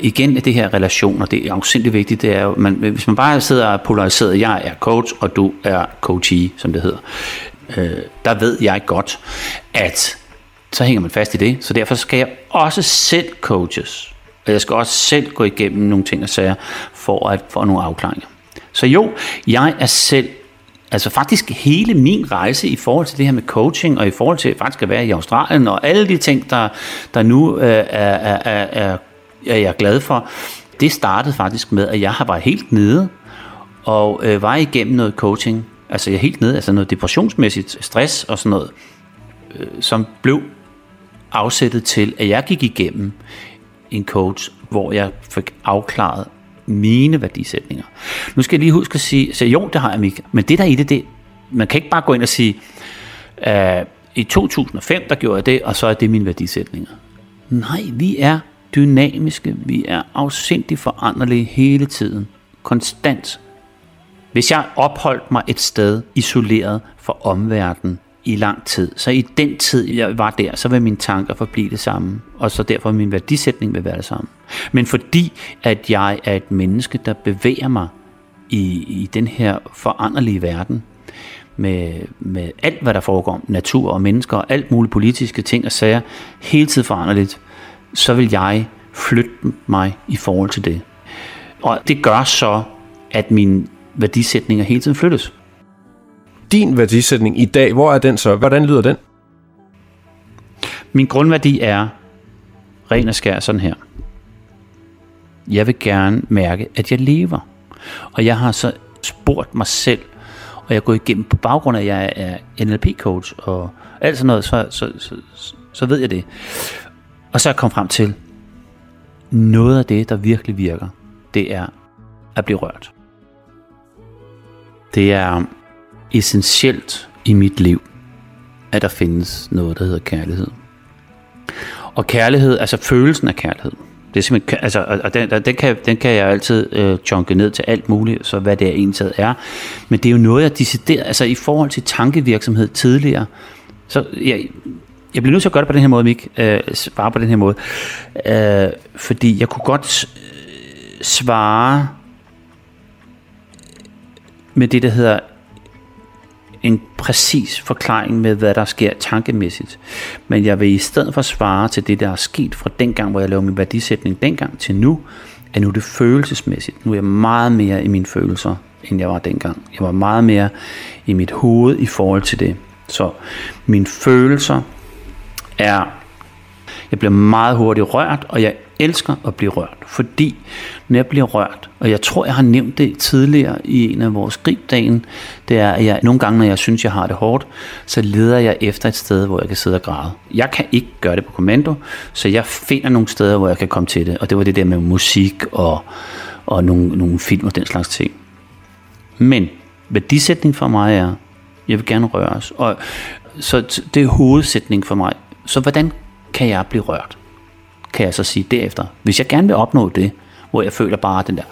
[0.00, 2.22] Igen er det her relationer, det er afsindelig vigtigt.
[2.22, 5.86] Det er jo, man, hvis man bare sidder polariseret, jeg er coach, og du er
[6.00, 6.98] coachee, som det hedder,
[7.76, 9.18] øh, der ved jeg godt,
[9.74, 10.16] at
[10.72, 11.56] så hænger man fast i det.
[11.60, 14.15] Så derfor skal jeg også selv coaches.
[14.46, 16.54] Og jeg skal også selv gå igennem nogle ting og sager,
[16.92, 18.26] for at få nogle afklaringer.
[18.72, 19.10] Så jo,
[19.46, 20.28] jeg er selv,
[20.92, 24.38] altså faktisk hele min rejse i forhold til det her med coaching, og i forhold
[24.38, 26.68] til faktisk at være i Australien, og alle de ting, der,
[27.14, 28.96] der nu øh, er, er, er, er,
[29.46, 30.28] er jeg glad for,
[30.80, 33.08] det startede faktisk med, at jeg har været helt nede,
[33.84, 38.24] og øh, var igennem noget coaching, altså jeg er helt nede, altså noget depressionsmæssigt stress
[38.24, 38.70] og sådan noget,
[39.58, 40.42] øh, som blev
[41.32, 43.12] afsættet til, at jeg gik igennem
[43.90, 46.26] en coach, hvor jeg fik afklaret
[46.66, 47.84] mine værdisætninger.
[48.34, 50.58] Nu skal jeg lige huske at sige, så jo, det har jeg, Mik, men det
[50.58, 51.04] der i det, det,
[51.50, 52.60] man kan ikke bare gå ind og sige,
[53.46, 53.84] øh,
[54.14, 56.90] i 2005, der gjorde jeg det, og så er det mine værdisætninger.
[57.50, 58.38] Nej, vi er
[58.74, 62.28] dynamiske, vi er afsindigt foranderlige hele tiden,
[62.62, 63.40] konstant.
[64.32, 68.92] Hvis jeg opholdt mig et sted isoleret fra omverdenen, i lang tid.
[68.96, 72.50] Så i den tid, jeg var der, så vil mine tanker forblive det samme, og
[72.50, 74.28] så derfor min værdisætning vil være det samme.
[74.72, 75.32] Men fordi,
[75.62, 77.88] at jeg er et menneske, der bevæger mig
[78.50, 80.82] i, i den her foranderlige verden,
[81.56, 85.72] med, med alt, hvad der foregår, natur og mennesker og alt muligt politiske ting og
[85.72, 86.00] sager,
[86.40, 87.40] hele tiden foranderligt,
[87.94, 89.30] så vil jeg flytte
[89.66, 90.80] mig i forhold til det.
[91.62, 92.62] Og det gør så,
[93.10, 95.32] at mine værdisætninger hele tiden flyttes
[96.52, 98.36] din værdisætning i dag, hvor er den så?
[98.36, 98.96] Hvordan lyder den?
[100.92, 101.88] Min grundværdi er
[102.90, 103.74] ren og skær sådan her.
[105.48, 107.48] Jeg vil gerne mærke, at jeg lever.
[108.12, 110.00] Og jeg har så spurgt mig selv,
[110.56, 113.70] og jeg er gået igennem på baggrund af, at jeg er NLP-coach og
[114.00, 115.16] alt sådan noget, så, så, så,
[115.72, 116.24] så ved jeg det.
[117.32, 118.14] Og så er jeg kommet frem til,
[119.30, 120.88] noget af det, der virkelig virker,
[121.34, 121.66] det er
[122.36, 122.92] at blive rørt.
[124.94, 125.44] Det er
[126.18, 127.82] essentielt i mit liv,
[128.72, 130.46] at der findes noget, der hedder kærlighed.
[131.94, 133.72] Og kærlighed, altså følelsen af kærlighed,
[134.14, 137.50] Det er simpelthen, altså, og den, den, kan, den kan jeg altid øh, chunke ned
[137.50, 139.34] til alt muligt, så hvad det er egentlig er.
[139.88, 143.26] Men det er jo noget, jeg deciderer, altså i forhold til tankevirksomhed tidligere,
[143.88, 144.48] så jeg,
[145.14, 147.18] jeg bliver nødt til at gøre det på den her måde, Mik, øh, svare på
[147.18, 147.54] den her måde,
[148.26, 150.08] øh, fordi jeg kunne godt
[151.02, 151.88] svare
[154.54, 155.20] med det, der hedder
[156.62, 159.78] en præcis forklaring med, hvad der sker tankemæssigt.
[160.28, 163.20] Men jeg vil i stedet for svare til det, der er sket fra dengang, hvor
[163.20, 165.00] jeg lavede min værdisætning dengang til nu,
[165.54, 166.86] at nu er det følelsesmæssigt.
[166.86, 169.62] Nu er jeg meget mere i mine følelser, end jeg var dengang.
[169.72, 170.48] Jeg var meget mere
[171.06, 172.56] i mit hoved i forhold til det.
[172.88, 173.10] Så
[173.66, 174.62] mine følelser
[175.58, 175.84] er,
[176.90, 180.36] jeg bliver meget hurtigt rørt, og jeg elsker at blive rørt, fordi
[180.88, 184.14] når jeg bliver rørt, og jeg tror, jeg har nævnt det tidligere i en af
[184.14, 185.04] vores gribdagen,
[185.48, 187.46] det er, at jeg nogle gange, når jeg synes, jeg har det hårdt,
[187.86, 190.12] så leder jeg efter et sted, hvor jeg kan sidde og græde.
[190.34, 191.74] Jeg kan ikke gøre det på kommando,
[192.12, 194.56] så jeg finder nogle steder, hvor jeg kan komme til det, og det var det
[194.56, 195.84] der med musik og,
[196.46, 198.12] og nogle, nogle film og den slags ting.
[199.18, 199.48] Men
[199.88, 201.14] værdisætning for mig er,
[201.68, 202.76] jeg vil gerne røres, og
[203.40, 205.12] så det er hovedsætning for mig.
[205.46, 205.92] Så hvordan
[206.32, 207.18] kan jeg blive rørt?
[207.96, 208.84] Kan jeg så sige derefter.
[209.02, 210.12] Hvis jeg gerne vil opnå det,
[210.50, 211.42] hvor jeg føler bare den der,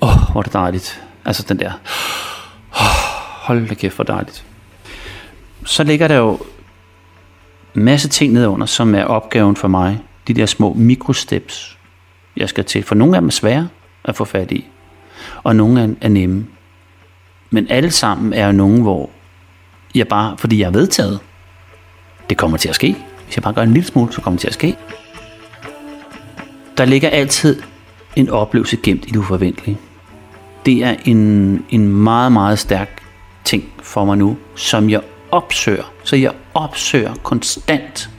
[0.00, 1.02] åh, oh, hvor er det dejligt.
[1.24, 1.72] Altså den der,
[2.72, 2.86] oh,
[3.42, 4.44] hold da kæft, hvor dejligt.
[5.64, 6.38] Så ligger der jo
[7.74, 10.00] masse ting nedenunder, som er opgaven for mig.
[10.28, 11.78] De der små mikrosteps,
[12.36, 12.82] jeg skal til.
[12.82, 13.68] For nogle af dem er svære
[14.04, 14.66] at få fat i,
[15.42, 16.46] og nogle er nemme.
[17.50, 19.10] Men alle sammen er jo nogen, hvor
[19.94, 21.20] jeg bare, fordi jeg er vedtaget,
[22.30, 22.96] det kommer til at ske.
[23.24, 24.76] Hvis jeg bare gør en lille smule, så kommer det til at ske.
[26.76, 27.62] Der ligger altid
[28.16, 29.78] en oplevelse gemt i det uforventelige.
[30.66, 33.02] Det er en, en meget, meget stærk
[33.44, 35.00] ting for mig nu, som jeg
[35.30, 35.92] opsøger.
[36.04, 38.10] Så jeg opsøger konstant,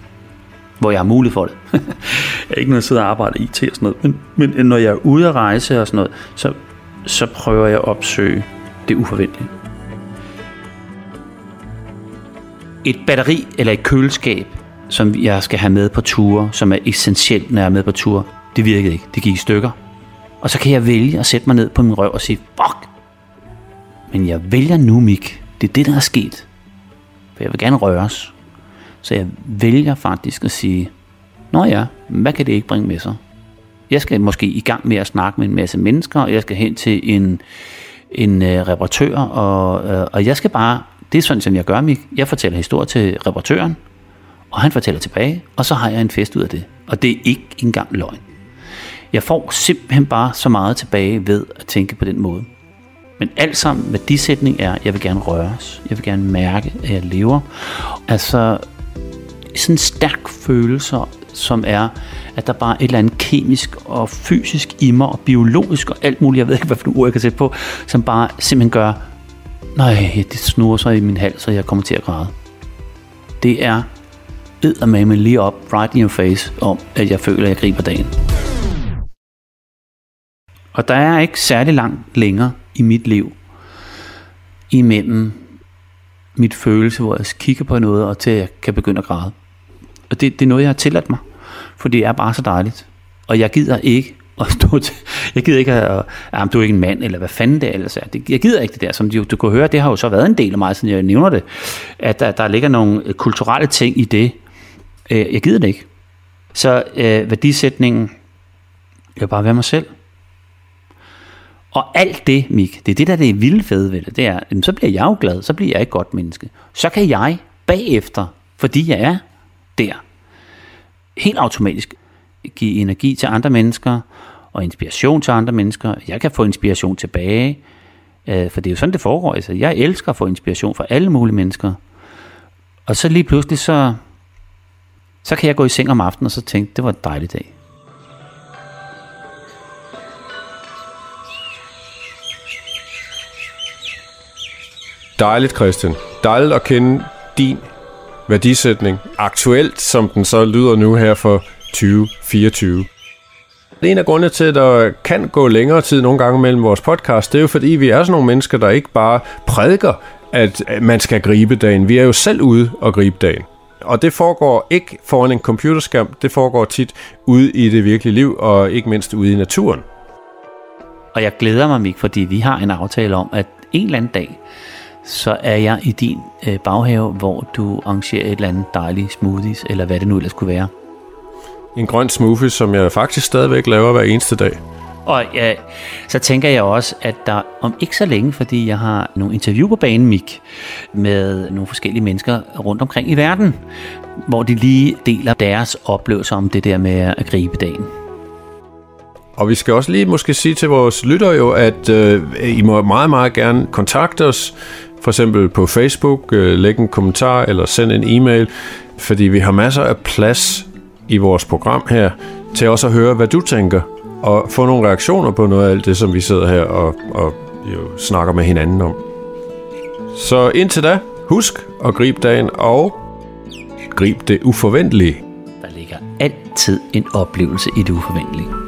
[0.80, 1.56] hvor jeg har mulighed for det.
[1.74, 1.82] jeg
[2.50, 4.78] er ikke noget, jeg sidder og arbejder i IT og sådan noget, men, men når
[4.78, 6.54] jeg er ude at rejse og sådan noget, så,
[7.06, 8.46] så prøver jeg at opsøge
[8.88, 9.50] det uforventelige.
[12.86, 14.48] Et batteri eller et køleskab,
[14.90, 17.92] som jeg skal have med på ture, som er essentielt, når jeg er med på
[17.92, 18.24] ture,
[18.56, 19.06] det virkede ikke.
[19.16, 19.72] Det gik i stykker.
[20.42, 22.90] Og så kan jeg vælge at sætte mig ned på min røv og sige, fuck!
[24.12, 25.44] Men jeg vælger nu, Mik.
[25.62, 26.48] Det er det, der er sket.
[27.36, 28.34] For jeg vil gerne røres.
[29.02, 30.90] Så jeg vælger faktisk at sige,
[31.54, 33.16] Nå ja, hvad kan det ikke bringe med sig?
[33.92, 36.58] Jeg skal måske i gang med at snakke med en masse mennesker, og jeg skal
[36.58, 37.42] hen til en,
[38.12, 40.82] en uh, reparatør, og, uh, og jeg skal bare,
[41.12, 42.00] det er sådan, som jeg gør, Mik.
[42.16, 43.76] Jeg fortæller historie til reparatøren,
[44.52, 46.64] og han fortæller tilbage, og så har jeg en fest ud af det.
[46.88, 48.18] Og det er ikke engang løgn.
[49.14, 52.44] Jeg får simpelthen bare så meget tilbage ved at tænke på den måde.
[53.20, 55.82] Men alt sammen værdisætning er, jeg vil gerne røres.
[55.90, 57.40] Jeg vil gerne mærke, at jeg lever.
[58.08, 58.58] Altså
[59.56, 60.98] sådan en stærk følelse,
[61.34, 61.88] som er,
[62.36, 65.98] at der bare er et eller andet kemisk og fysisk i mig, og biologisk og
[66.02, 67.54] alt muligt, jeg ved ikke, hvad for ord jeg kan sætte på,
[67.88, 68.94] som bare simpelthen gør,
[69.78, 72.28] nej, det snurrer sig i min hals, så jeg kommer til at græde.
[73.44, 73.84] Det er
[74.64, 78.08] eddermame lige op, right in your face, om at jeg føler, at jeg griber dagen.
[80.74, 83.34] Og der er ikke særlig langt længere i mit liv
[84.72, 85.32] imellem
[86.36, 89.32] mit følelse, hvor jeg kigger på noget, og til at jeg kan begynde at græde.
[90.10, 91.20] Og det, det er noget, jeg har tilladt mig,
[91.78, 92.88] for det er bare så dejligt.
[93.28, 94.96] Og jeg gider ikke at stå til,
[95.36, 97.98] jeg gider ikke at, at du er ikke en mand, eller hvad fanden det ellers
[97.98, 98.02] er.
[98.30, 100.26] Jeg gider ikke det der, som du, du kan høre, det har jo så været
[100.26, 101.44] en del af mig, siden jeg nævner det,
[102.00, 104.32] at der, der ligger nogle øh, kulturelle ting i det.
[105.12, 105.86] Øh, jeg gider det ikke.
[106.54, 108.12] Så øh, værdisætningen,
[109.16, 109.86] jeg vil bare være mig selv.
[111.74, 114.28] Og alt det, Mik, det er det, der det er vildt fede ved det, det
[114.28, 116.50] er, jamen, så bliver jeg jo glad, så bliver jeg et godt menneske.
[116.74, 118.28] Så kan jeg bagefter,
[118.58, 119.18] fordi jeg er
[119.78, 119.94] der,
[121.18, 121.94] helt automatisk
[122.56, 124.00] give energi til andre mennesker,
[124.54, 125.96] og inspiration til andre mennesker.
[126.08, 127.60] Jeg kan få inspiration tilbage,
[128.28, 129.34] øh, for det er jo sådan, det foregår.
[129.34, 131.74] Altså, jeg elsker at få inspiration fra alle mulige mennesker.
[132.86, 133.94] Og så lige pludselig, så,
[135.24, 137.34] så kan jeg gå i seng om aftenen og så tænke, det var en dejlig
[137.34, 137.54] dag.
[145.24, 145.96] Dejligt, Christian.
[146.24, 147.04] Dejligt at kende
[147.38, 147.58] din
[148.28, 151.44] værdisætning, aktuelt som den så lyder nu her for
[151.74, 152.86] 2024.
[153.82, 157.34] En af grundene til, at der kan gå længere tid nogle gange mellem vores podcast,
[157.34, 159.94] det er jo fordi, vi er sådan nogle mennesker, der ikke bare prædiker,
[160.34, 161.90] at man skal gribe dagen.
[161.90, 163.44] Vi er jo selv ude og gribe dagen.
[163.82, 166.94] Og det foregår ikke foran en computerskærm, det foregår tit
[167.26, 169.80] ude i det virkelige liv, og ikke mindst ude i naturen.
[171.16, 174.12] Og jeg glæder mig, Mik, fordi vi har en aftale om, at en eller anden
[174.14, 174.40] dag,
[175.06, 179.66] så er jeg i din øh, baghave, hvor du arrangerer et eller andet dejligt smoothies,
[179.70, 180.68] eller hvad det nu ellers kunne være.
[181.78, 184.52] En grøn smoothie, som jeg faktisk stadigvæk laver hver eneste dag.
[185.06, 185.54] Og ja,
[186.08, 189.68] så tænker jeg også, at der om ikke så længe, fordi jeg har nogle interview
[189.68, 190.42] på banen, Mik,
[190.94, 193.56] med nogle forskellige mennesker rundt omkring i verden,
[194.28, 197.86] hvor de lige deler deres oplevelser om det der med at gribe dagen.
[199.36, 202.82] Og vi skal også lige måske sige til vores lyttere jo, at øh, I må
[202.82, 204.54] meget, meget gerne kontakte os,
[205.04, 208.48] for eksempel på Facebook, øh, lægge en kommentar eller sende en e-mail,
[208.98, 210.66] fordi vi har masser af plads
[211.08, 212.10] i vores program her
[212.56, 213.82] til også at høre, hvad du tænker,
[214.22, 217.34] og få nogle reaktioner på noget af alt det, som vi sidder her og, og
[217.74, 218.94] jo snakker med hinanden om.
[220.18, 221.00] Så indtil da,
[221.30, 221.54] husk
[221.86, 222.98] at gribe dagen og
[223.90, 225.24] grib det uforventelige.
[225.62, 228.63] Der ligger altid en oplevelse i det uforventelige.